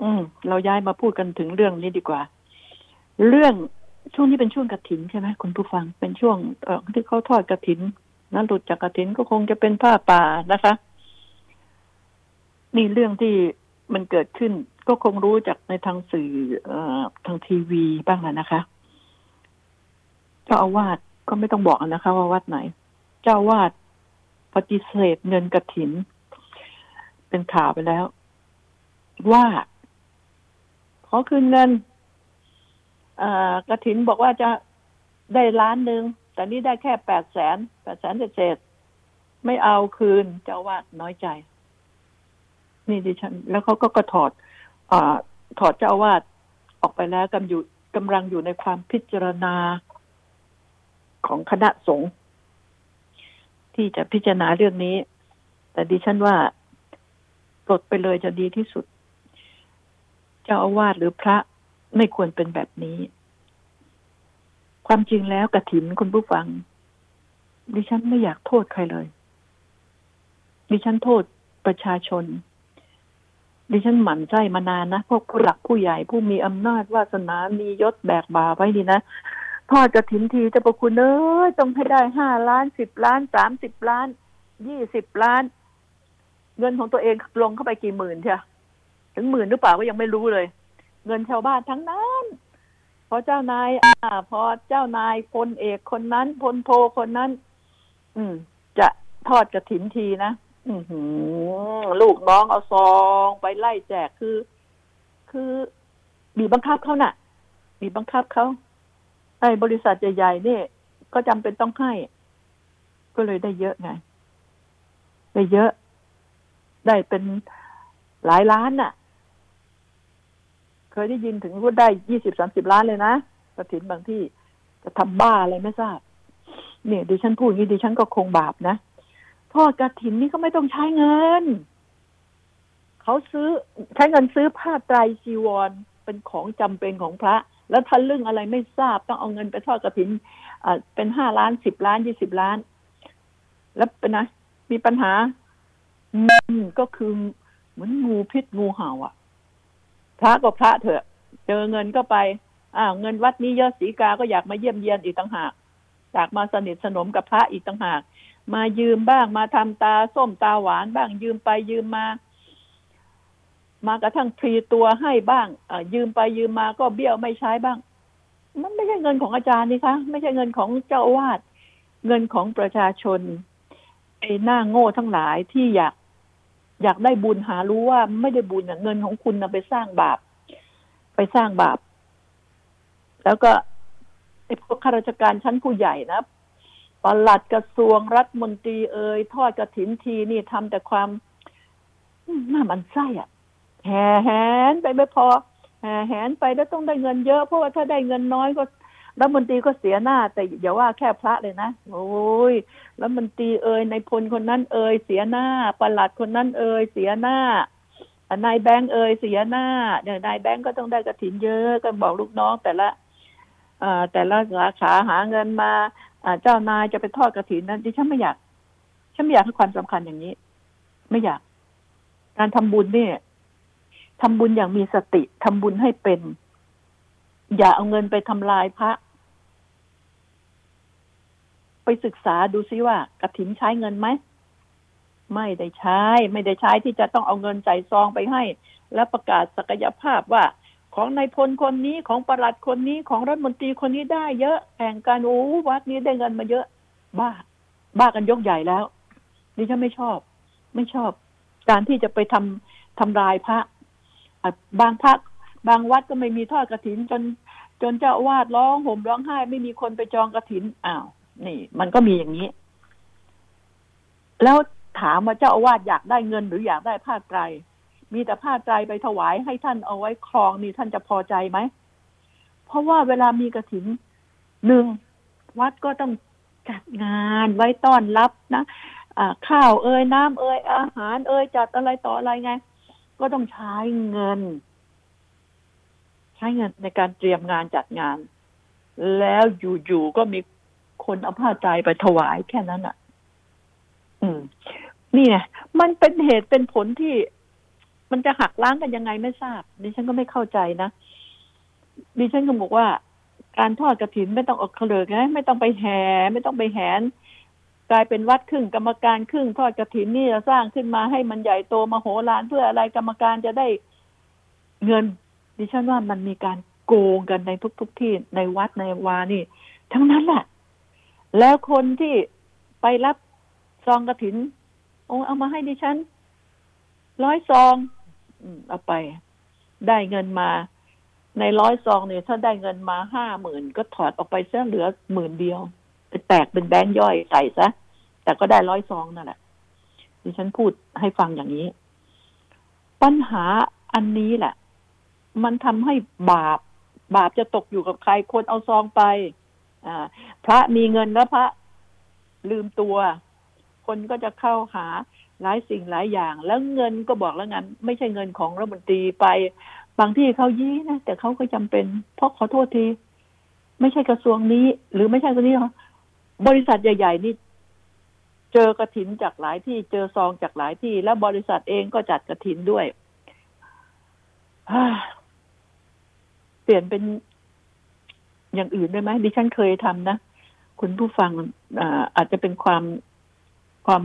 [0.01, 2.21] อืม เราย้ายมาพูดกันถึงเรื่องนี้ดีกว่า
[3.27, 3.53] เรื่อง
[4.13, 7.79] ช่วงนี้เป็นช่วงกระถินใช่ไหมคุณผู้ฟังเป็นช่วงเอ่อที่เขาทอดกระถิน
[8.33, 10.21] นั้นหลุดจากกระถินก็คงจะเป็นผ้าป่า
[10.53, 10.73] นะคะ
[12.75, 13.33] นี่เรื่องที่
[13.93, 14.51] มันเกิดขึ้น
[14.87, 16.29] ก็คงรู้จากในทางสื่อ
[16.65, 18.59] เอ่อทางทีวีบ้างแหละนะคะ
[20.45, 22.57] เจ้าอาวาสก็ไม่ต้องบอกนะคะ ว่าวัดไหน
[23.23, 23.71] เจ้าอาวาส
[24.55, 25.91] ปฏิเสธเงินกระถิน
[27.29, 28.03] เป็นข่าวไปแล้ว
[29.31, 29.45] ว่า
[31.07, 31.69] ขอคืนเงิน
[33.67, 34.49] กระถินบอกว่าจะ
[35.33, 36.03] ได้ล้านหนึ่ง
[36.33, 38.57] แต่นี่ได้แค่แปดแสนแปดแสนเศษ
[39.45, 41.27] ไม่เอาคืนเจ้าวาดน้อยใจ
[42.89, 44.31] นี่ดิฉัน แล้วเขาก็ก็ถอด
[44.91, 44.93] อ
[45.59, 46.21] ถอดเจ้าอาวาด
[46.81, 47.61] ออกไปแล้วกำอยู่
[47.95, 49.55] กำลังอยู่ในความพิจารณา
[51.27, 52.09] ของคณะสงฆ์
[53.75, 54.95] ที่จะพิจารณาเรื่องนี้
[55.73, 56.35] แต่ดิฉันว่า
[57.65, 58.85] ปลดไปเลยจะดีที่สุด
[60.43, 61.37] เจ้าอาวาสหรือพระ
[61.95, 62.97] ไม่ควรเป็นแบบนี้
[64.87, 66.45] ความจริงแล้วกระถินคุณผู้ฟัง
[67.75, 69.05] ดิฉันไม่อยากโทษใครเลย
[70.69, 71.23] ดิฉันโทษ
[71.65, 72.25] ประชาชน
[73.71, 78.99] ดิฉันหมั่นไส้มานานนะพวกผู้หลักผู้ใหญ่ผู้มีอำนาจวาสนา มียศแบกบาไว้ดีนะ
[79.71, 81.15] ทอดกระถินทีจะประคุณเอ้
[81.47, 84.07] ยต้องให้ได้ห้าล้านสิบล้านสามสิบล้าน
[84.67, 85.43] ยี่สิบล้าน
[86.59, 88.41] เงินของตัวเองลงเข้าไปกี่หมื่นเชีย
[89.15, 90.45] ถึงหมื่นหรือเปล่าก็ยังไม่รู้เลย
[91.05, 92.25] เงินชาวบ้านทั้งนั้น
[93.09, 93.93] พอเจ้านาย อ่า
[94.29, 97.31] พอเจ้านายพลเอกคนนั้นพลโทคนนั้น
[98.17, 98.33] อืม
[98.79, 98.87] จะ
[99.27, 100.31] ทอดกระถินทีนะ
[100.69, 101.01] อือหื
[101.81, 102.89] อลูกน้องเอาซอ
[103.27, 104.35] งไปไล่แจกคือ
[105.31, 105.49] คือ
[106.37, 107.13] บีบบังคับเขาน่ะ
[107.79, 108.45] บีบบังคับเขา
[109.39, 110.61] ไอ้บริษัทใหญ่ๆเนี่ย
[111.13, 111.91] ก็จำเป็นต้องให้
[113.15, 113.89] ก็เลยได้เยอะไง
[115.33, 115.69] ได้เยอะ
[116.87, 117.23] ได้เป็น
[118.25, 118.91] หลายล้านน่ะ
[121.03, 123.13] ยได้ยินถึงว่าได้ยี่สิบสามสิบล้านเลยนะ
[123.57, 124.21] กระถินบางที่
[124.83, 125.99] จะทำบ้าอะไรไม่ทราบ
[126.87, 128.75] เนี่ยดิฉันพูดอย่างนี้ดิฉันก็คงบาปนะ
[129.53, 131.43] ทอดกระถินนี่ก็ไม่ต้องใช้เงิน
[133.03, 133.49] เขาซื้อ
[133.95, 135.69] ใช้เงินซื้อผ้าไตรจีวร
[136.03, 137.35] เป็นของจำเป็นของพระ
[137.69, 140.09] แล้วทะลึ่งอะไรไม่ทราบต้องเอาเงินไปทอดกระถิน
[140.65, 142.57] อ่าเป็นห้าล้านสิบล้านยี่สิบล้าน
[143.77, 144.25] แล้วเป็นนะ
[144.71, 145.11] มีปัญหา
[146.13, 146.19] อื
[146.59, 147.11] มก็คือ
[147.71, 149.13] เหมือนงูพิษงูเห่าอะ
[150.19, 151.03] พระก็พระเถอะ
[151.47, 152.17] เจอเงินก็ไป
[152.77, 155.51] อ้าวเงินวัดนี้เยอะสีกาก็อยากมาเยี่ยมเยียนอีกต่างหาก
[156.13, 158.01] อยากมาสนิทสนมกับพระอีกต่างหาก
[158.53, 162.05] มายืมบ้างมาทำตาส้มตาหวานบ้างยืมไปยืมมา
[163.87, 167.77] มากระทั่งพรีตัวให้บ้างอ่ายืมไปยืมมาก็เบี้ยวไม่ใช้บ้าง
[168.61, 171.39] มันไม่ใช่เงินของอาจารย์นี่คะไม่ใช่เงินของเจ้าอาวาส
[172.07, 173.19] เงินของประชาชน
[174.19, 175.93] ไอ้หน้าโง่ทั้งหลายที่อยาก
[176.83, 180.19] อยากได้บุญหารู้ว่าไม่ได้บุญเงินของคุณนะไปสร้างบาป
[181.15, 181.77] ไปสร้างบาป
[183.25, 183.51] แล้วก็
[184.45, 186.21] ไอ้พวกข้าราชการชั้นผู้ใหญ่นะ
[187.03, 191.09] ปลัดกระทรวงรัฐมนตรีเอ่ยทอดกระถินทีนี่ทำแต่ความ
[192.25, 193.29] อืมน่ามันไส้อะ
[193.85, 194.29] แห่แห
[194.71, 195.27] นไปไม่พอ
[195.81, 198.63] แห่แหนไปแล้วต้องได้เงินเยอะ เพราะว่าถ้าได้เงินน้อยก็
[199.19, 202.07] รัฐมนตรีก็เสียหน้า แต่อย่าว่าแค่พระเลยนะโอ้
[202.51, 202.53] ย
[203.01, 205.45] รัฐมนตรีเอ่ยในพลคนนั้นเอ่ยเสียหน้า
[205.81, 207.37] ประหลัดคนนั้นเอ่ยเสียหน้า
[208.45, 209.65] นายแบงค์เอ่ยเสียหน้า
[210.03, 212.87] เนี่ยนายแบงค์ก็ต้องได้กระถินเยอะก็บอกลูกน้องแต่ละ
[213.83, 215.71] อแต่ละสาขาหาเงินมา
[216.41, 218.35] เจ้านายจะไปทอดกระถินนั้นดิฉันไม่อยาก
[219.15, 220.33] ฉันไม่อยากให้ความสำคัญอย่างนี้
[221.09, 221.39] ไม่อยาก
[222.37, 223.13] การทำบุญเนี่ย
[224.21, 226.19] ทำบุญอย่างมีสติทำบุญให้เป็น
[227.57, 228.91] อย่าเอาเงินไปทำลายพระ
[231.89, 234.07] ไปศึกษาดูซิว่ากระถินใช้เงินไหม
[235.33, 238.43] ไม่ได้ใช้ ไม่ได้ใช้ที่จะต้องเอาเงินใส่ซองไปให้
[238.93, 240.43] แล้วประกาศศักยภาพว่า
[240.95, 246.65] ของนายพลคนนี้ของประหลัดคนนี้ของรัฐมนตรีคนนี้ได้เยอะแข่งกันโอ้วัดนี้ได้เงินมาเยอะ
[247.19, 247.29] บ้า
[247.99, 248.83] บ้ากันยกใหญ่แล้ว
[249.57, 250.17] ดิฉันไม่ชอบ
[250.75, 251.11] ไม่ชอบ
[251.69, 253.59] การที่จะไปทำทำลายพระ
[254.79, 255.19] บางพัก
[255.67, 257.21] บางวัดก็ไม่มีทอดกระถินจน
[257.81, 261.05] จนเจ้าอาวาดร้องห่มร้องไห้ ไม่มีคนไปจองกระถินอ้าว
[261.45, 262.47] นี่ มันก็มีอย่างนี้
[264.43, 264.57] แล้ว
[265.01, 267.39] ถามว่าเจ้าอาวาสอยากได้เงินหรืออยากได้ผ้าไตร
[268.13, 271.59] มีแต่ผ้าไตรไปถวายให้ท่านเอาไว้ครองนี่ท่านจะพอใจไหม
[272.65, 273.85] เพราะว่าเวลามีกระถิน
[274.67, 274.85] หนึ่ง
[275.59, 276.11] วัดก็ต้อง
[276.69, 278.63] จัดงานไว้ต้อนรับนะ
[279.17, 282.51] อ่าข้าวเอ่ยน้ำเอ่ยอาหาร เอ่ยจัดอะไรต่ออะไรไง
[283.19, 283.75] ก็ต้องใช้
[284.09, 284.39] เงิน
[286.37, 288.17] ใช้เงินในการเตรียมงานจัดงาน
[289.19, 289.43] แล้ว
[289.85, 290.39] อยู่ๆก็มี
[291.05, 292.95] คนเอาผ้าไตรไปถวายแค่นั้นอะ
[294.21, 294.39] อืม
[295.15, 295.37] นี่ไง
[295.79, 297.15] มันเป็นเหตุเป็นผลที่
[298.11, 300.89] มันจะหักล้างกันยังไงไม่ทราบดิฉันก็ไม่เข้าใจนะ
[302.19, 302.87] ดิฉันก็บอกว่า
[303.59, 306.01] การทอดกระถินไม่ต้องออกเคลิกนะไม่ต้องไปแห่
[306.33, 307.01] ไม่ต้องไปแหน
[307.91, 313.67] กลายเป็นวัดครึ่งกรรมการครึ่งทอดกระถินนี่จะสร้างขึ้นมาให้มันใหญ่โตมโหฬารเพื่ออะไรกรรมการจะได้
[314.85, 315.05] เงิน
[315.57, 319.41] ดิฉันว่ามันมีการโกงกันในทุกๆทที่ในวัดในวานี่
[319.93, 320.43] ทั้งนั้นแหละ
[321.37, 322.13] แล้วคนที่
[322.81, 323.17] ไปรับ
[323.85, 324.35] ซองกระถิน
[325.07, 325.97] โอ้เอามาให้ดิฉัน
[327.23, 327.75] ร้อยซอง
[328.41, 328.93] อืมเอาไป
[329.87, 330.49] ได้เงินมา
[331.39, 335.59] ในร้อยซองเนี่ย ถ้าได้เงินมาห้าหมื่นก็ถอดออกไปเสียเหลือหมื่นเดียว
[336.09, 337.67] ไปแตกเป็นแบงค์ย่อยใส่ซะ
[338.23, 339.39] แต่ก็ได้ร้อยซองนั่นแหละ
[340.23, 341.67] ดิฉันพูดให้ฟังอย่างนี้
[343.03, 343.45] ปัญหา
[343.93, 344.53] อันนี้แหละ
[345.43, 345.93] มันทำให้
[346.31, 346.59] บาป
[347.15, 349.01] บาปจะตกอยู่กับใครคนเอาซองไป
[350.45, 351.45] พระมีเงินแล้วพระ
[352.49, 352.95] ลืมตัว
[353.87, 354.85] คนก็จะเข้าหา
[355.41, 359.25] หลายสิ่งหลายอย่าง แล้วเงินก็บอกแล้วงั้น ไม่ใช่เงินของรัฐมนตรีไป
[359.99, 362.85] บางที่เขายี้นะแต่เขาก็จำเป็น เพราะขอโทษที
[363.79, 365.69] ไม่ใช่กระทรวงนี้ หรือไม่ใช่คนนี้หรอ
[366.47, 367.33] บริษัทใหญ่ ๆ นี่
[368.53, 372.85] เจอกระถินจากหลายที่เจอซองจากหลายที่ แล้วบริษัทเองก็จัดกระถินด้วย
[376.63, 377.03] เปลี่ยนเป็น
[378.55, 380.17] อย่างอื่นได้ไหมดิฉันเคยทำนะ
[380.79, 381.31] คุณผู้ฟัง
[381.79, 382.83] อาอาจจะเป็นความ
[383.85, 384.03] ความ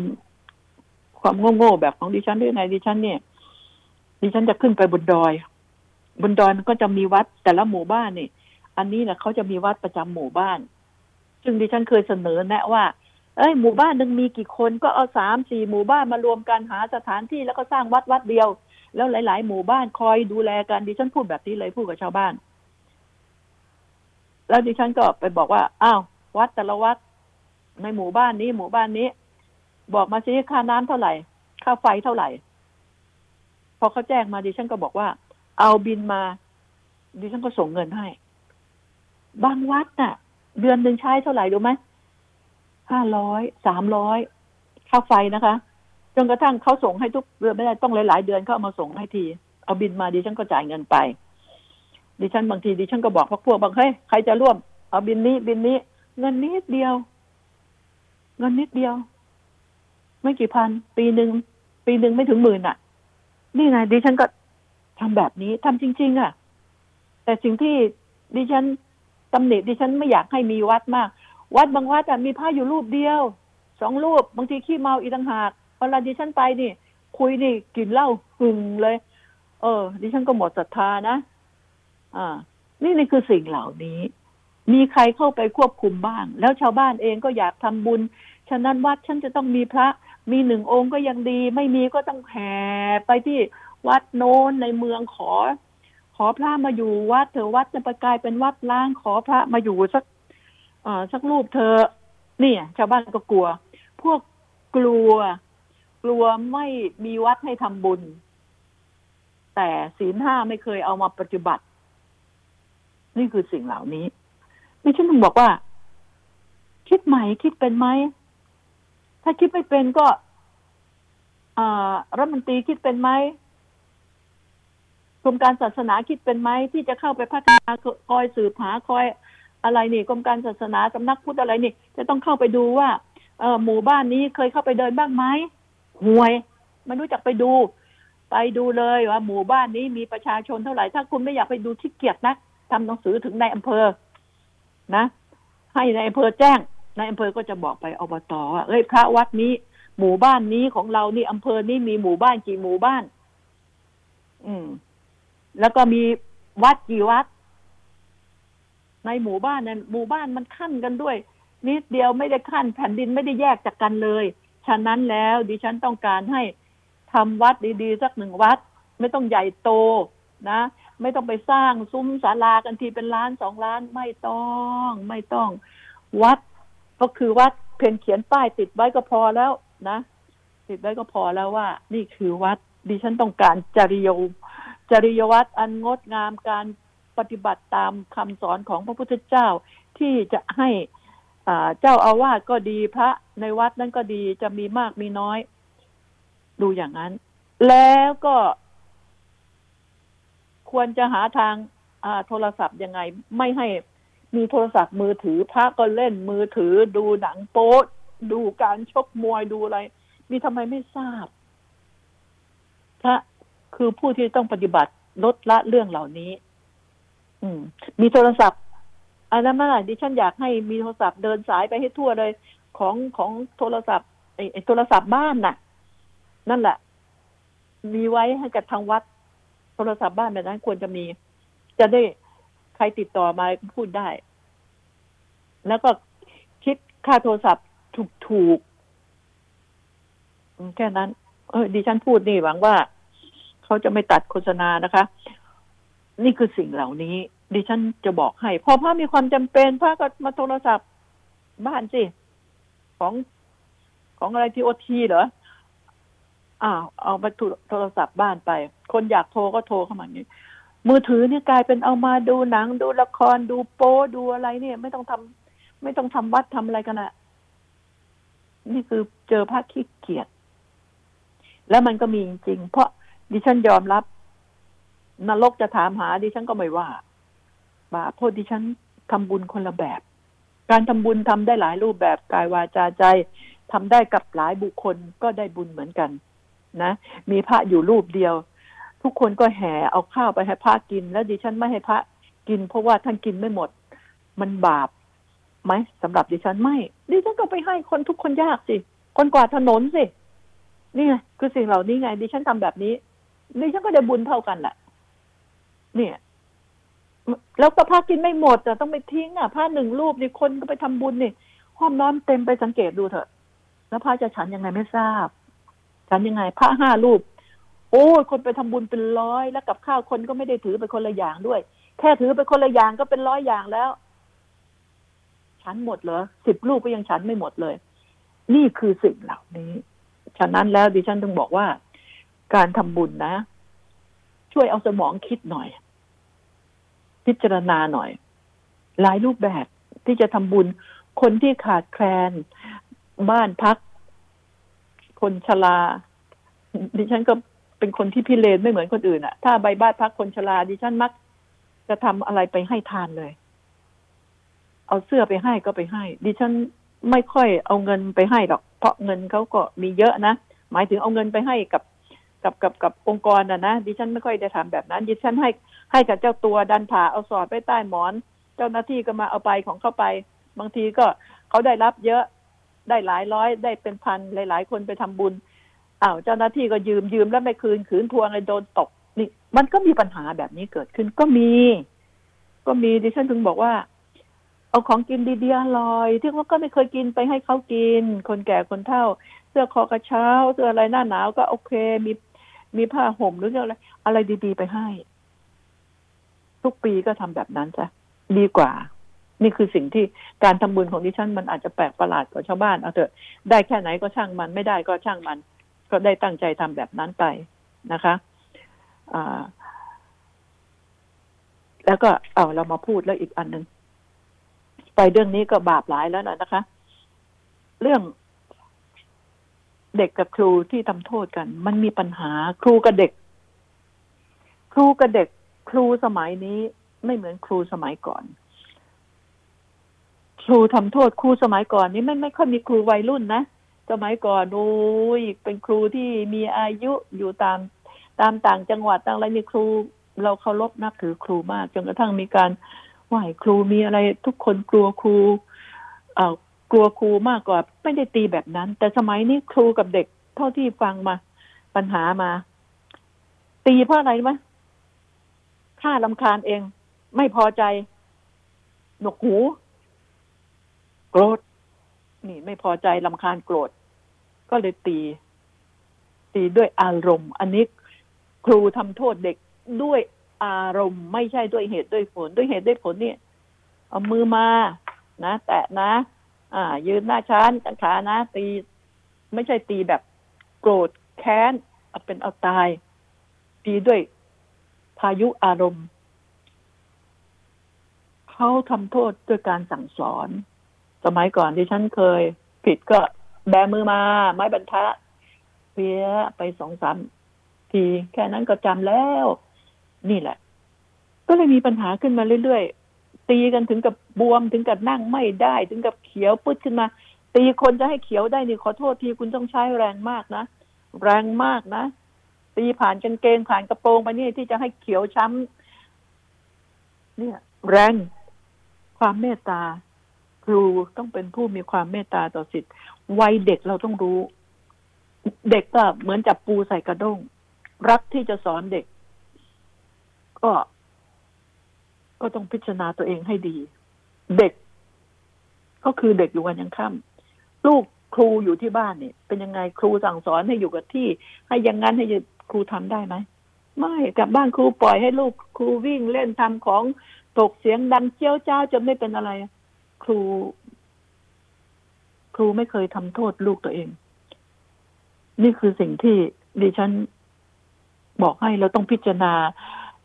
[1.21, 3.19] ความโง่ๆแบบของดิฉันด้วยไงดิฉันเนี่ย
[4.23, 5.33] ดิฉันจะขึ้นไปบนดอย
[6.23, 8.29] บนดอยมันก็จะมีวัดแต่ละหมู่บ้านนี่
[8.79, 10.59] อันนี้นะเขาจะมีวัดประจำหมู่บ้าน
[11.45, 12.85] ซึ่งดิฉันเคยเสนอแนะว่า
[13.39, 18.49] เอ้ยหมู่บ้านหนึ่งมีกี่คนก็เอาสามสี่หมู่บ้านมารวมกันหาสถานที่แล้วก็สร้างวัดวัดเดียว
[18.97, 22.33] แล้วหลาย ๆ หมู่บ้านคอยดูแลกันดิฉันพูดแบบนี้เลยพูดกับชาวบ้าน
[24.49, 26.01] แล้วดิฉันก็ไปบอกว่าอ้าว
[26.39, 26.97] วัดแต่ละวัด
[27.83, 29.09] ในหมู่บ้านนี้หมู่บ้านนี้
[29.95, 31.13] บอกมาซิค่าน้ำเท่าไหร่
[31.65, 32.29] ค่าไฟเท่าไหร่
[33.79, 35.09] พอเขาแจ้งมาดิฉันก็บอกว่า
[35.61, 36.23] เอาบินมา
[37.21, 38.07] ดิฉันก็ส่งเงินให้
[39.45, 40.13] บางวัดน่ะ
[40.61, 41.71] เดือนหนึ่งใช้เท่าไหร่รู้ไหม
[42.91, 44.19] ห้าร้อยสามร้อย
[44.91, 45.55] ค่าไฟนะคะ
[46.17, 49.25] จนกระทั่งเขาส่งให้ทุกเดือนไม่ได้ต้องหลาย ๆ เดือนเขาเอามาส่งให้ที
[49.65, 50.97] เอาบินมาดิฉันก็จ่ายเงินไป
[52.21, 54.57] ดิฉันบางทีดิฉันก็บอกพวกพวกบางเฮ้ยใครจะร่วม
[54.91, 55.77] เอาบินนี้บินนี้
[56.19, 56.95] เงินนิดเดียว
[58.39, 58.95] เงินนิดเดียว
[60.23, 61.31] ไม่กี่พัน ปีหนึ่ง
[61.87, 62.77] ปีหนึ่งไม่ถึงหมื่นอะ
[63.57, 64.27] นี่ไงดิฉันก็
[65.01, 66.31] ทำแบบนี้ทำจริง ๆ อะ
[67.25, 67.75] แต่สิ่งที่
[68.37, 68.65] ดิฉัน
[69.33, 71.09] ตำหนิดิฉันไม่อยากให้มีวัดมาก
[71.57, 73.21] วัดบางวัดอะมีพระอยู่รูปเดียว
[73.81, 76.71] สองรูป บางทีขี้เมาอีต่างหากพอเราดิฉันไปนี่
[77.19, 78.97] คุยนี่กินเหล้าหึงเลย
[79.63, 81.17] เออ ดิฉันก็หมดศรัทธานะ
[82.17, 82.37] อ่า
[82.83, 84.01] นี่นี่คือสิ่งเหล่านี้
[84.73, 88.01] มีใครเข้าไปควบคุมบ้าง แล้วชาวบ้านเองก็อยากทำบุญ
[88.51, 89.89] ฉะนั้นวัดฉันจะต้องมีพระ
[90.31, 92.55] มีหนึ่งองค์ก็ยังดี ไม่มีก็ต้องแห่
[93.07, 93.39] ไปที่
[93.89, 95.33] วัดโน้นในเมืองขอ
[96.17, 100.05] ขอพระมาอยู่วัดเถอวัดจะประกายเป็นวัดล้างขอพระมาอยู่สัก
[100.87, 101.75] อ่อสักรูปเธอ
[102.41, 103.47] เนี่ยชาวบ้านก็กลัว
[104.03, 104.21] พวก
[104.77, 105.11] กลัว
[106.05, 106.67] กลัวไม่
[107.05, 108.01] มีวัดให้ทำบุญ
[109.57, 111.65] แต่ศีลห้าไม่เคยเอามาปฏิบัติ
[113.19, 114.05] นี่คือสิ่งเหล่านี้
[114.83, 115.49] ไม่ใช่ถึงบอกว่า
[116.89, 117.87] คิดใหม่คิดเป็นไหม
[119.23, 120.07] ถ้าคิดไม่เป็นก็
[121.59, 121.61] อ
[122.19, 123.11] รัฐมนตรีคิดเป็นไหม
[125.25, 127.71] กรมการศาสนาคิดเป็นไหมที่จะเข้าไปพัฒนา
[128.09, 129.05] คอยสืบหาคอย
[129.65, 132.89] อะไรนี่กรมการศาสนาสำนักพุทธอะไรนี่ จะต้องเข้าไปดูว่า
[133.41, 135.25] เออหมู่บ้านนี้เคยเข้าไปเดินบ้างไหม
[136.05, 136.33] ห่วย
[136.89, 137.53] มันรู้จักไปดู
[138.31, 142.35] ไปดูเลยว่า หมู่บ้านนี้มีประชาชนเท่าไหร่ถ้าคุณไม่อยากไปดูที่เกียรตินะ
[142.75, 143.85] ทำหนังสือถึงในอำเภอ
[144.97, 145.05] นะ
[145.75, 146.59] ให้ในอำเภอแจ้ง
[146.97, 149.53] ในอำเภอก็จะบอกไปอบตว่าเอ้ยพระวัดนี้
[149.99, 153.03] หมู่บ้านนี้ของเรานี่อำเภอนี้มีหมู่บ้านกี่หมู่บ้าน
[154.47, 154.67] อืม
[155.61, 156.03] แล้วก็มี
[156.63, 157.27] วัดกี่วัด
[159.07, 161.17] ในหมู่บ้านนั้นหมู่บ้านมันขั้นกันด้วย
[161.67, 164.25] นิดเดียวไม่ได้ขั้น แผ่นดินไม่ได้แยกจากกันเลย
[164.67, 166.43] ฉะนั้นแล้วดิฉันต้องการให้
[167.13, 168.59] ทำวัดดีๆสักหนึ่งวัด
[169.01, 169.71] ไม่ต้องใหญ่โต
[170.51, 170.61] นะ
[171.01, 174.45] ไม่ต้องไปสร้างซุ้มศาลากันทีเป็นล้านสองล้านไม่ต้อ
[174.89, 175.51] งไม่ต้อง
[176.23, 176.39] วัด
[177.01, 179.53] ก็คือวัดเพียงเขียนป้ายติดไว้ก็พอแล้ว
[179.89, 179.99] นะ
[180.69, 184.09] ติดไว้ก็พอแล้วว่า นี่คือวัดดิฉันต้องการจริย
[184.91, 186.67] จริยวัดอันงดงามการ
[187.19, 189.47] ปฏิบัติตามคำสอนของพระพุทธเจ้า
[189.99, 190.69] ที่จะให้
[191.81, 195.39] เจ้าอาวาสก็ดีพระในวัดนั้นก็ดีจะมีมากมีน้อย
[196.61, 197.13] ดูอย่างนั้น
[197.69, 198.37] แล้วก็
[200.75, 201.55] ควรจะหาทาง
[202.29, 203.01] โทรศัพท์ยังไง
[203.39, 203.67] ไม่ให้
[204.37, 207.83] มีโทรศัพท์มือถือพระก็เล่นมือถือ ดูหนังโป๊
[208.33, 209.79] ดูการชกมวยดูอะไร
[210.31, 211.27] มีทำไมไม่ทราบ
[213.03, 213.17] พระ
[213.77, 214.93] คือผู้ที่ต้องปฏิบัติ
[215.25, 216.31] ลดละเรื่องเหล่านี้
[217.43, 217.61] อืม
[218.01, 218.61] มีโทรศัพท์
[219.33, 222.31] อันนั้นมาดิฉันอยากให้มีโทรศัพท์เดินสายไปให้ทั่วเลย
[222.79, 224.09] ของของโทรศัพท์
[224.53, 225.57] ไอ้โทรศัพท์บ้านน่ะ
[226.51, 226.77] นั่นแหละ
[227.95, 229.03] มีไว้ให้กับทางวัด
[229.75, 231.05] โทรศัพท์บ้านแบบนั้นควรจะมี
[231.79, 232.03] จะได้
[232.77, 234.09] ใครติดต่อมาพูดได้
[235.69, 235.91] แล้วก็
[236.65, 237.67] คิดค่าโทรศัพท์
[237.97, 241.09] ถูกถูกๆแค่นั้น
[241.51, 242.77] เออดิฉันพูดนี่หวังว่า
[243.65, 245.05] เขาจะไม่ตัดโฆษณานะคะ
[246.25, 247.15] นี่คือสิ่งเหล่านี้
[247.55, 250.89] ดิฉันจะบอกให้พอพระมีความจำเป็นพระก็มาโทรศัพท์
[251.67, 252.03] บ้านสิ
[252.99, 253.13] ของ
[254.19, 255.25] ของอะไรทีโอทีเหรอ
[256.65, 257.31] อ้าวเอามา
[257.69, 258.51] โทรศัพท์บ้านไป
[258.93, 260.27] คนอยากโทรก็โทรเข้ามาอย่างนี้
[260.89, 267.13] มือถือเนี่ยกลายเป็นเอามาดูหนัง ดูละครดูโป้ดูอะไรเนี่ย ไม่ต้องทำไม่ต้องทำวัดทำอะไรกันอะ
[268.73, 270.27] นี่คือเจอพระขี้เกียจ
[271.71, 272.89] แล้วมันก็มีจริง เพราะ
[273.33, 274.05] ดิฉันยอมรับ
[275.29, 276.89] นรกจะถามหา ดิฉันก็ไม่ว่า
[277.95, 278.63] บาปโทษดิฉัน
[279.11, 280.01] ทำบุญคนละแบบ
[280.71, 283.05] การทำบุญทำได้หลายรูปแบบกายวาจาใจ
[283.73, 286.11] ทำได้กับหลายบุคคลก็ได้บุญเหมือนกัน
[286.83, 286.93] นะ
[287.31, 288.35] มีพระอยู่รูปเดียว
[289.03, 291.99] ทุกคนก็แห่เอาข้าวไปให้พระกิน แล้วดิฉันไม่ให้พระ
[292.49, 293.69] กิน เพราะว่าท่านกินไม่หมด
[294.41, 294.89] มันบาป
[295.67, 295.73] ไหม
[296.03, 296.77] สำหรับดิฉันไม่
[297.11, 298.77] ดิฉันก็ไปให้คนทุกคนยากสิ
[299.17, 300.05] คนกวาดถนนสิ
[300.97, 302.93] นี่ไงคือสิ่งเหล่านี้ไง ดิฉันทำแบบนี้
[303.61, 304.75] ดิฉันก็ได้บุญเท่ากันแหละ
[305.97, 306.17] เนี่ย
[307.61, 311.33] แล้วก็พระกินไม่หมดแต่ต้องไปทิ้งอะพระหนึ่งรูปนี่คนก็ไปทำบุญนี่
[311.79, 313.29] ห้อมน้อมเต็มไปสังเกตดูเถอะ
[313.89, 315.27] แล้วพระจะฉันยังไงไม่ทราบ
[316.09, 317.21] ฉันยังไง พระห้ารูป
[317.91, 321.61] โอ้คนไปทำบุญเป็นร้อยแล้วกับข้าวคนก็ไม่ได้ถือไปคนละอย่างด้วย
[321.99, 323.91] แค่ถือไปคนละอย่างก็เป็นร้อยอย่างแล้ว
[325.63, 327.75] ฉันหมดเหรอสิบลูกก็ยังฉันไม่หมดเลย
[328.55, 329.73] นี่คือสิ่งเหล่านี้
[330.39, 331.67] ฉะนั้นแล้วดิฉันต้องบอกว่า
[332.55, 333.35] การทำบุญนะ
[334.53, 335.69] ช่วยเอาสมองคิดหน่อย
[337.25, 338.11] พิจารณาหน่อย
[339.03, 339.67] หลายรูปแบบ
[340.07, 340.67] ที่จะทำบุญ
[341.21, 342.33] คนที่ขาดแคลน
[343.31, 343.77] บ้านพัก
[345.21, 345.77] คนชรา
[346.99, 347.35] ดิฉันก็
[347.79, 351.13] เป็นคนที่พิเรนไม่เหมือนคนอื่นอะถ้าใบบ้านพักคนชราดิฉันมัก
[351.89, 353.33] จะทำอะไรไปให้ทานเลย
[354.89, 356.53] เอาเสื้อไปให้ก็ไปให้ ดิฉัน
[357.11, 360.35] ไม่ค่อยเอาเงินไปให้หรอก เพราะเงินเขาก็มีเยอะนะ
[360.73, 361.83] หมายถึงเอาเงินไปให้กับ
[362.45, 365.51] กับกับกับองค์กรนะนะดิฉันไม่ค่อยได้ทำแบบนั้น ดิฉันให้
[365.93, 368.13] ให้กับเจ้าตัวดันผ่าเอาสอดไปใต้หมอน
[368.57, 370.05] เจ้าหน้าที่ก็มาเอาไปของเข้าไป
[370.59, 371.07] บางทีก็
[371.51, 372.23] เขาได้รับเยอะ
[372.89, 375.33] ได้หลายร้อย ได้เป็นพันหลาย ๆ คนไปทำบุญ
[376.03, 381.53] อ้าวเจ้าหน้าที่ก็ยืมยืมแล้วไม่คืนขืนทวงเลยโดนตกนี่มันก็มีปัญหาแบบนี้เกิดขึ้นก็มี
[382.67, 383.73] ก็มีดิฉันถึงบอกว่า
[384.71, 389.05] เอาของกินดีๆอร่อยที่ว่าก็ไม่เคยกินไปให้เขากิน คนแก่คนเฒ่า
[389.51, 391.73] เสื้อคอกระเช้า เสื้ออะไรหน้าหนาวก็โอเค
[392.07, 392.13] มี
[392.77, 393.75] มีผ้าห่มหรืออะไร
[394.05, 394.89] อะไรดีๆไปให้
[396.63, 397.87] ทุกปีก็ทำแบบนั้นจ้ะ
[398.39, 398.71] ดีกว่า
[399.45, 400.05] นี่คือสิ่งที่
[400.45, 403.11] การทำบุญของดิฉันมันอาจจะแปลกประหลาดกว่าชาวบ้านเอาเถอะ
[403.51, 405.39] ได้แค่ไหนก็ช่างมันไม่ได้ก็ช่างมัน
[405.91, 407.25] ก็ได้ตั้งใจทำแบบนั้นไป
[407.93, 408.15] นะคะ
[409.15, 409.41] อ่า
[411.87, 413.65] แล้วก็เอาเรามาพูดแล้วอีกอันหนึ่ง
[414.97, 416.63] ไปเรื่องนี้ก็บาปหลายแล้วนะนะคะ
[417.83, 418.03] เรื่อง
[419.99, 422.31] เด็กกับครูที่ทำโทษกัน มันมีปัญหา
[422.63, 423.11] ครูกับเด็ก
[424.73, 425.29] ครูกับเด็ก
[425.71, 426.59] ครูสมัยนี้
[427.05, 428.25] ไม่เหมือนครูสมัยก่อน
[430.45, 433.43] ครูทำโทษครูสมัยก่อนนี้ไม่ไม่ค่อยมีครูวัยรุ่นนะ
[433.91, 434.71] สมัยก่อนโอ้
[435.21, 437.59] ยเป็นครูที่มีอายุอยู่ตาม
[438.21, 439.65] ตามต่างจังหวัดต่างอะไรนี่ครู
[440.23, 442.51] เราเคารพนับถือครูมากจนกระทั่งมีการ
[443.09, 445.17] ไหว้ครูมีอะไร ทุกคนกลัวครู
[446.15, 446.35] เอ่อ
[446.71, 451.15] กลัวครูมากกว่า ไม่ได้ตีแบบนั้น แต่สมัยนี้ครูกับเด็กเท่าที่ฟังมา
[451.75, 452.31] ปัญหามา
[453.67, 454.31] ตีเพราะอะไรไหม
[455.83, 456.61] ค่าลำคาญเอง
[457.17, 457.63] ไม่พอใจ
[459.01, 459.37] หนวกหู
[461.17, 461.41] โกรธ
[462.29, 463.71] นี่ไม่พอใจลำคาญโกรธ
[464.51, 464.99] ก็เลยตี
[466.35, 467.65] ตีด้วยอารมณ์ อันนี้
[468.47, 469.37] ครูทำโทษเด็ก
[469.83, 470.01] ด้วย
[470.45, 473.17] อารมณ์ไม่ใช่ด้วยเหตุด้วยผล ด้วยเหตุด้วยผลเนี่ย
[473.89, 474.49] เอามือมา
[475.25, 475.91] นะ แตะนะ
[476.55, 478.47] อ่า ยืนหน้าชั้นกันขานะ ตี
[479.35, 480.03] ไม่ใช่ตีแบบ
[480.61, 480.89] โกรธ
[481.19, 481.53] แค้น
[481.89, 482.69] เอาเป็นเอาตาย
[483.65, 484.01] ตีด้วย
[484.99, 485.85] พายุอารมณ์
[488.31, 490.31] เขาทำโทษด้วยการสั่งสอน
[491.05, 492.23] สมัยก่อนที่ฉันเคย
[492.65, 493.01] ผิดก็
[493.49, 494.01] แบมือมา
[494.35, 494.95] ไม้บรรทัด
[495.73, 496.05] เพี้ย
[496.37, 496.97] ไปสองสาม
[497.73, 499.27] ทีแค่นั้นก็จำแล้ว
[500.11, 500.37] นี่แหละ
[501.29, 506.87] ก็เลยมีปัญหาขึ้นมาเรื่อยๆ ตีกันถึงกับบวมถึงกับนั่งไม่ได้ ถึงกับเขียวปึ๊ดขึ้นมา
[507.35, 510.45] ตีคนจะให้เขียวได้นี่ขอโทษทีคุณต้องใช้แรงมากนะ
[511.03, 511.85] แรงมากนะ
[512.57, 517.39] ตีผ่านกางเกงผ่านกระโปรงไปนี่ที่จะให้เขียวช้ำเนี่ย
[517.69, 517.95] แรง
[518.99, 519.63] ความเมตตา
[520.45, 520.63] ครู
[520.97, 522.73] ต้องเป็นผู้มีความเมตตาต่อสิทธิ์
[523.21, 524.19] วัยเด็กเราต้องรู้
[525.51, 527.19] เด็กก็เหมือนจับปูใส่กระด้ง
[527.89, 528.85] รักที่จะสอนเด็ก
[530.43, 530.53] ก็
[532.21, 533.57] ก็ต้องพิจารณาตัวเองให้ดี
[534.39, 534.53] เด็ก
[535.85, 537.85] ก็คือเด็กอยู่วันยังค่ำลูก
[538.15, 541.07] ครูอยู่ที่บ้านเนี่ย เป็นยังไงครูสั่งสอนให้อยู่กับที่
[541.49, 542.07] ให้อยังงั้นให้
[542.51, 543.15] ครูทำได้ไหม
[543.79, 546.83] ไม่กลับบ้านครูปล่อยให้ลูกครูวิ่งเล่นทำของ
[547.39, 549.31] ตกเสียงดังเจี้ยวจ้าจนไม่เป็นอะไร
[550.03, 550.19] ครู
[552.35, 553.89] ครูไม่เคยทำโทษลูกตัวเอง
[555.43, 556.17] นี่คือสิ่งที่
[556.61, 556.93] ดิฉัน
[558.23, 559.33] บอกให้เราต้องพิจารณา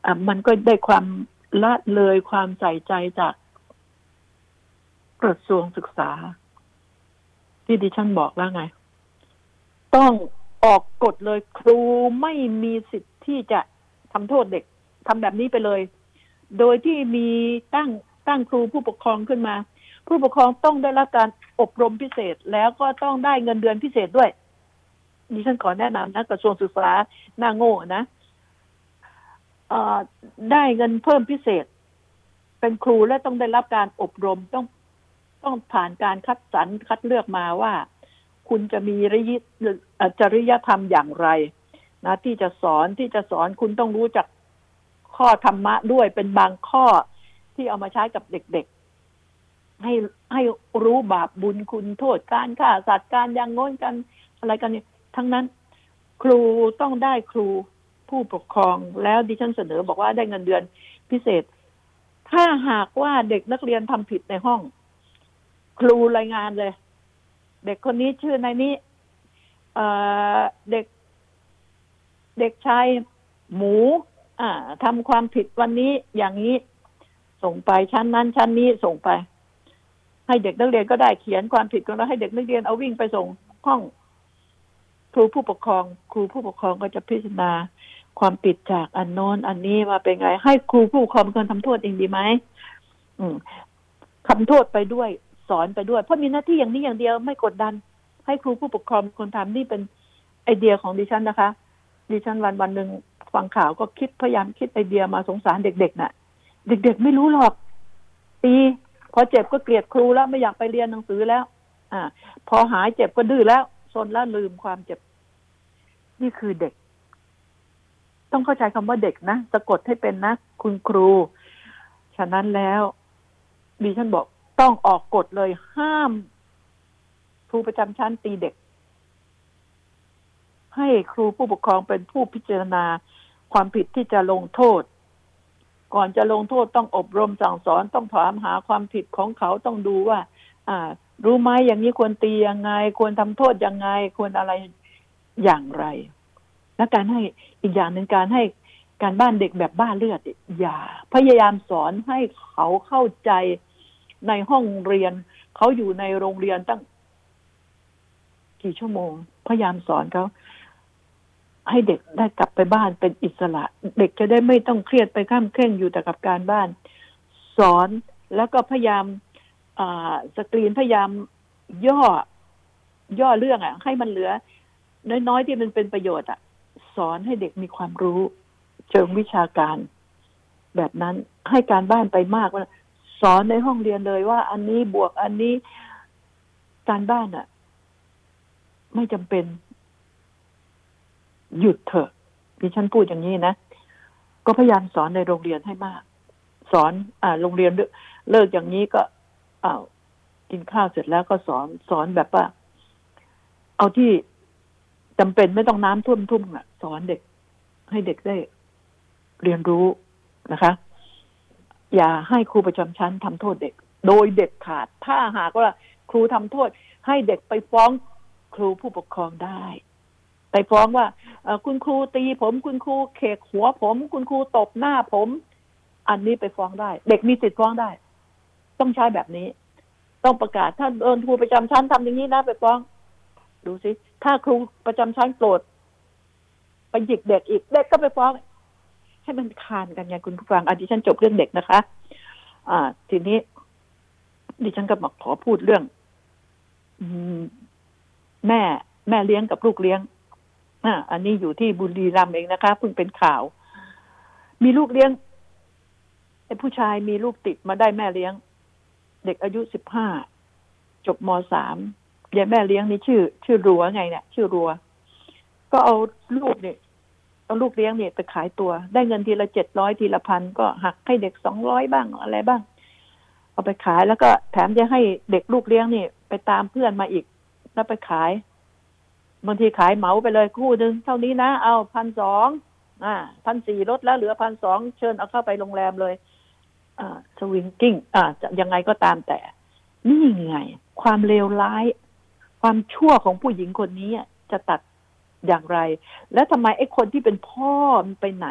[0.06, 1.06] อะมันก็ได้ความ
[1.64, 3.34] ละเลยความใส่ใจจาก
[5.22, 6.12] กระทรวงศึกษา
[7.66, 8.64] ที่ดิฉันบอกแล้วไง
[9.96, 10.14] ต้อง
[10.66, 11.80] ออกกฎเลยครู
[12.22, 12.34] ไม่
[12.64, 13.60] มีสิทธิ์ที่จะ
[14.14, 14.64] ทำโทษเด็ก
[15.08, 15.82] ทำแบบนี้ไปเลย
[16.60, 17.30] โดยที่มี
[17.76, 17.90] ตั้ง
[18.28, 19.56] ตั้งครูผู้ปกครองขึ้นมา
[20.10, 21.30] ผู้ปกครองต้องได้รับการ
[21.62, 24.30] อบรมพิเศษแล้วก็ต้องได้เงินเดือนพิเศษด้วย
[25.34, 26.92] ดิฉันขอแนะนำนะกระทรวงศึกษา
[27.38, 28.04] หน้าโง่นะ
[30.52, 31.66] ได้เงินเพิ่มพิเศษ
[32.60, 34.66] เป็นครูและต้องได้รับการอบรมต้อง
[35.44, 37.74] ต้องผ่านการคัดสรรคัดเลือกมาว่า
[38.50, 39.32] คุณจะมีริย
[40.20, 41.28] จริยธรรมอย่างไร
[42.06, 44.26] นะ ที่จะสอนที่จะสอนคุณต้องรู้จัก
[45.16, 46.86] ข้อธรรมะด้วยเป็นบางข้อ
[47.56, 48.79] ที่เอามาใช้กับเด็กๆ
[49.84, 49.94] ให้
[50.34, 50.42] ให้
[50.84, 53.94] รู้บาปบุญคุณโทษการฆ่าสัตว์การยังงนกัน
[54.40, 55.46] อะไรกันเนี่ยทั้งนั้น
[56.24, 56.40] ครู
[56.82, 57.48] ต้องได้ครู
[58.10, 60.64] ผู้ปกครองแล้วดิฉันเสนอบอกว่าได้เงินเดือน
[61.10, 61.44] พิเศษ
[62.32, 64.62] ถ้าหากว่าเด็กนักเรียนทำผิดในห้อง
[65.80, 66.74] ครูรายงานเลย
[67.66, 68.74] เด็กคนนี้ชื่อในนี้
[70.72, 70.86] เด็ก
[72.40, 72.86] เด็กชาย
[73.56, 73.76] หมู
[74.42, 74.52] อ่า
[74.84, 76.56] ทำความผิดวันนี้อย่างนี้
[77.44, 79.10] ส่งไปชั้นนั้นชั้นนี้ส่งไป
[80.30, 83.28] ให้เด็กนักเรียนก็ได้เขียนความผิดก็แล้วให้เด็กนักเรียนเอาวิ่งไปส่ง
[83.66, 83.82] ห้อง
[85.14, 87.52] ครูผู้ปกครอง ครูผู้ปกครองก็จะพิจารณา
[88.20, 92.20] ความผิดจากอันโน้นอันนี้มาเป็นไง ให้ครูผู้ปกครองเป็นคนทำโทษเองดีไหม
[93.20, 93.36] อืม
[94.28, 95.10] ทำโทษไปด้วย
[95.50, 97.74] สอนไปด้วย เพราะมีหน้าที่อย่างนี้อย่างเดียวไม่กดดัน
[98.26, 99.82] ให้ครูผู้ปกครองคนทำนี่เป็น
[100.44, 101.50] ไอเดียของดิฉันนะคะ
[102.12, 102.90] ดิฉันวันวันหนึ่ง
[103.34, 106.12] ฟังข่าวก็คิดพยายามคิดไอเดียมาสงสารเด็กๆนะ่ะ
[106.68, 107.54] เด็กๆไม่รู้หรอก
[108.44, 108.56] ตี
[109.14, 111.44] พอเจ็บก็เกลียดครูแล้วไม่อยากไปเรียนหนังสือแล้ว
[111.94, 112.02] อ่า
[112.50, 115.00] พอหายเจ็บก็ดื้อแล้วซนแล้วลืมความเจ็บ
[116.22, 116.74] นี่คือเด็ก
[118.32, 121.10] ต้องเข้าใจคำว่าเด็กนะสะกดให้เป็นนะคุณครู
[122.18, 122.82] ฉะนั้นแล้ว
[123.84, 124.26] ดิฉันบอก
[124.60, 126.12] ต้องออกกฎเลยห้าม
[127.50, 128.54] ครูประจำชั้นตีเด็ก
[130.76, 132.84] ให้ครูผู้ปกครองเป็นผู้พิจารณา
[133.54, 134.82] ความผิดที่จะลงโทษ
[135.94, 140.20] ก่อนจะลงโทษต้องอบรมสั่งสอนต้องถามหาความผิดของเขาต้องดูว่า
[140.70, 140.90] อ่า
[141.26, 143.88] รู้ไหมอย่างนี้ควรตียังไง ควรทำโทษยังไง
[144.18, 144.52] ควรอะไร
[145.44, 145.86] อย่างไร
[146.78, 147.22] และการให้
[147.62, 148.44] อีกอย่างหนึ่งการให้
[149.02, 150.22] การบ้านเด็กแบบบ้านเลือด
[150.60, 150.78] อย่า
[151.14, 152.20] พยายามสอนให้
[152.52, 153.32] เขาเข้าใจ
[154.28, 155.14] ในห้องเรียน
[155.56, 156.82] เขาอยู่ในโรงเรียนตั้ง
[158.62, 159.12] กี่ชั่วโมง
[159.48, 160.26] พยายามสอนเขา
[161.70, 163.64] ให้เด็กได้กลับไปบ้านเป็นอิสระ
[164.00, 166.68] เด็กจะได้ไม่ต้องเครียดไปข้ามเคร่งอยู่แต่กับการบ้าน
[167.58, 167.90] สอน
[168.36, 169.06] แล้วก็พยายาม
[170.38, 171.10] สกรีนพยายาม
[171.88, 172.02] ย่อ
[173.20, 174.32] ย่อเรื่องอะ ให้มันเหลือ
[175.28, 176.40] น้อยๆที่มันเป็นประโยชน์อะ
[176.96, 178.20] สอนให้เด็กมีความรู้
[178.90, 179.78] เชิงวิชาการ
[180.76, 181.16] แบบนั้น
[181.50, 182.64] ให้การบ้านไปมากว่า
[183.22, 185.54] สอนในห้องเรียนเลยว่า อันนี้บวกอันนี้
[186.90, 187.46] การบ้านอะ
[188.96, 189.46] ไม่จำเป็น
[191.60, 192.10] หยุดเถอะ
[192.60, 193.54] ดิฉันพูดอย่างนี้นะ
[194.46, 196.02] ก็พยายามสอนในโรงเรียนให้มาก
[196.72, 196.92] สอน
[197.24, 197.72] อ่า โรงเรียน
[198.32, 199.02] เลิกอย่างนี้ก็
[199.66, 199.82] อ้าว
[200.52, 202.46] กินข้าวเสร็จแล้วก็สอนสอนแบบว่า
[203.78, 204.12] เอาที่
[205.20, 207.22] จำเป็นไม่ต้องน้ำท่วมทุ่มอะ สอนเด็ก
[207.92, 208.36] ให้เด็กได้
[209.44, 209.86] เรียนรู้
[210.52, 210.72] นะคะ
[211.96, 213.74] อย่าให้ครูประจำชั้นทำโทษเด็ก
[214.08, 215.68] โดยเด็ดขาด ถ้าหากว่า
[216.10, 216.70] ครูทำโทษ
[217.08, 217.90] ให้เด็กไปฟ้อง
[218.56, 219.64] ครูผู้ปกครองได้
[220.52, 221.06] ไปฟ้องว่า
[221.66, 225.28] คุณครูตีผม คุณครูเคกหัวผม คุณครูตบหน้าผม
[226.10, 227.90] อันนี้ไปฟ้องได้ เด็กมีสิทธิ์ฟ้องได้
[228.80, 229.48] ต้องใช้แบบนี้
[230.24, 232.78] ต้องประกาศถ้าเอินครูประจำชั้นทำอย่างนี้นะไปฟ้อง
[233.66, 233.92] ดูสิ
[234.24, 234.56] ถ้าครู
[234.88, 235.60] ประจำชั้นโกรธ
[236.90, 238.32] ไปหยิกเด็กอีกเด็กก็ไปฟ้อง
[239.24, 241.80] ให้มันคานกันไงคุณผู้ฟังอดิฉันจบเรื่องเด็กนะคะ
[242.70, 242.80] อ่า
[243.10, 243.38] ทีนี้
[244.64, 245.84] ดิฉันก็มาขอพูดเรื่อง
[248.48, 248.62] แม่
[249.10, 250.00] แม่เลี้ยงกับลูกเลี้ยง
[250.86, 253.42] อ่าอันนี้อยู่ที่บุรีรัมย์เองนะคะเพิ่งเป็นข่าว
[254.64, 255.12] มีลูกเลี้ยง
[256.46, 258.34] ไอ้ผู้ชายมีลูกติดมาได้แม่เลี้ยง
[259.26, 260.08] เด็กอายุสิบห้า
[261.08, 261.78] จบมสาม
[262.38, 264.70] ยายแม่เลี้ยงนี่ชื่อ ชื่อรัวไงเนี่ยชื่อรัว
[265.72, 265.96] ก็เอา
[266.38, 266.78] ลูกเนี่ย
[267.46, 272.62] เอาลูกเลี้ยงเนี่ยไปขายตัว ได้เงินทีละเจ็ดร้อยทีละพันก็หักให้เด็กสองร้อยบ้างอะไรบ้าง
[273.52, 275.02] เอาไปขายแล้วก็แถมจะให้
[275.32, 277.26] เด็กลูกเลี้ยงนี่ไปตามเพื่อนมาอีก
[277.74, 278.32] แล้วไปขาย
[279.48, 282.48] บางทีขายเหมาไปเลยคู่หนึ่งเท่านี้นะ เอาพันสอง
[283.06, 283.16] อ่า
[283.46, 286.14] พันสี่ลดแล้วเหลือพันสองเชิญเอาเข้าไปโรงแรมเลย
[287.00, 289.40] อ่าสวิงกิ้งอ่าจะยังไงก็ตามแต่
[290.08, 290.58] นี่ไง
[291.02, 291.86] ความเลวร้าย
[292.62, 294.12] ความชั่วของผู้หญิงคนนี้
[294.52, 294.80] จะตัด
[295.48, 295.80] อย่างไร
[296.34, 297.74] แล้วทำไมไอ้คนที่เป็นพ่อ
[298.06, 298.48] มันไปไหน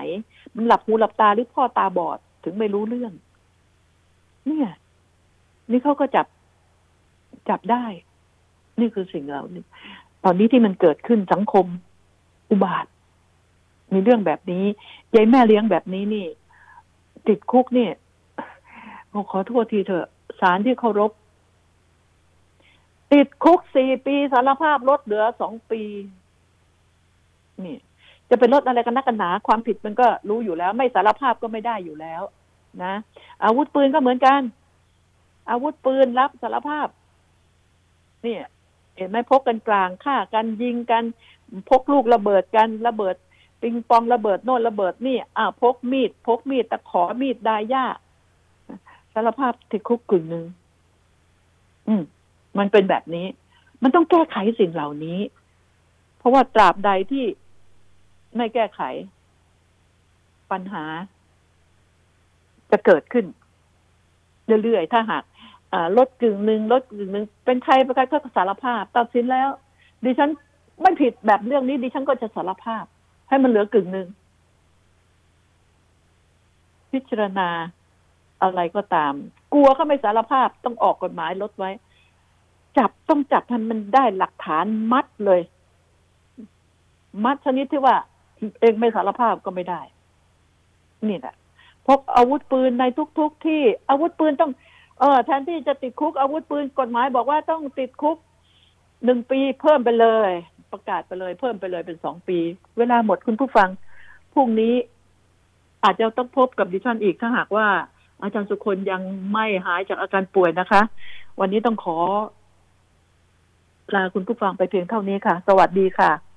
[0.56, 3.12] มันหลับหูหลับตาหรือพ่อตาบอดถึงไม่รู้เรื่อง
[4.46, 4.68] เนี่ย
[5.70, 6.26] นี่เขาก็จับ
[7.48, 7.84] จับได้
[8.80, 9.64] นี่คือสิ่งเหล่านี้
[10.24, 11.66] ตอนนี้ที่มันเกิดขึ้นสังคม
[12.50, 12.86] อุบาท
[13.92, 14.64] มีเรื่องแบบนี้
[15.14, 16.26] ยายแม่เลี้ยงแบบนี้นี่
[17.28, 17.92] ติดคุกเนี่ย
[19.30, 20.06] ขอโทษทีเถอะ
[20.40, 21.12] สารที่เคารพ
[23.12, 25.82] ติดคุกสี่ปีสารภาพลดเหลือสองปี
[27.64, 27.76] นี่
[28.30, 32.22] จะเป็นลดอะไรกันนักกันหนา ความผิดมันก็รู้อยู่แล้ว ไม่สารภาพก็ไม่ได้อยู่แล้ว
[32.82, 32.94] นะ
[33.44, 34.40] อาวุธปืนก็เหมือนกัน
[35.50, 36.88] อาวุธปืนรับสารภาพ
[38.24, 38.42] เนี่ย
[38.98, 41.04] เห็นไหมพกกันกลางฆ่ากันยิงกัน
[41.68, 43.16] พกลูกระเบิดกันระเบิด
[43.62, 47.86] ปิงปองระเบิดโน่นระเบิดนี่อ่าพกมีด พกมีดตะขอมีดดายา
[49.12, 50.44] สารภาพติดคุกกึ่งหนึ่ง
[51.86, 52.02] อืม
[52.58, 53.26] มันเป็นแบบนี้
[53.82, 55.18] มันต้องแก้ไขสิ่งเหล่านี้
[56.18, 57.24] เพราะว่าตราบใดที่
[58.36, 58.80] ไม่แก้ไข
[60.50, 60.84] ปัญหา
[62.70, 63.24] จะเกิดขึ้น
[64.62, 65.24] เรื่อยๆ ถ้าหาก
[65.96, 69.48] ลดกึ่งหนึ่งลดกึ่งหนึ่งเป็นใครประกันก็สารภาพ ตัดสินแล้ว
[70.04, 70.30] ดิฉัน
[70.82, 72.84] ไม่ผิดแบบเรื่องนี้ดิฉันก็จะสารภาพ
[73.28, 74.08] ให้มันเหลือกึ่งหนึ่ง
[76.92, 77.48] พิจารณา
[78.42, 79.12] อะไรก็ตาม
[79.52, 81.70] กลัวเขาไม่สารภาพต้องออกกฎหมายลดไว้
[82.78, 85.40] จับต้องจับทันมันได้หลักฐานมัดเลย
[87.24, 87.96] มัดชนิดที่ว่า
[88.60, 89.80] เองไม่สารภาพก็ไม่ได้
[91.08, 91.34] นี่แหละ
[91.86, 94.52] พกอาวุธปืนในทุกๆทที่อาวุธปืนต้อง
[94.98, 98.16] เออแทนที่จะติดคุกอาวุธปืนกฎหมายบอกว่าต้องติดคุก
[99.04, 100.30] หนึ่งปีเพิ่มไปเลย
[100.72, 102.38] ประกาศไปเลย เพิ่มไปเลยเป็นสองปี
[102.78, 103.68] เวลาหมดคุณผู้ฟัง
[104.32, 104.74] พรุ่งนี้
[105.84, 107.66] อาจจะต้องพบกับดิฉันอีกถ้าหากว่า
[108.22, 110.80] อาจารย์สุคนยังไม่หายจากอาการป่วยนะคะ
[111.40, 111.96] วันนี้ต้องขอ
[113.94, 116.27] ลาคุณผู้ฟังไปเพียงเท่านี้ค่ะ สวัสดีค่ะ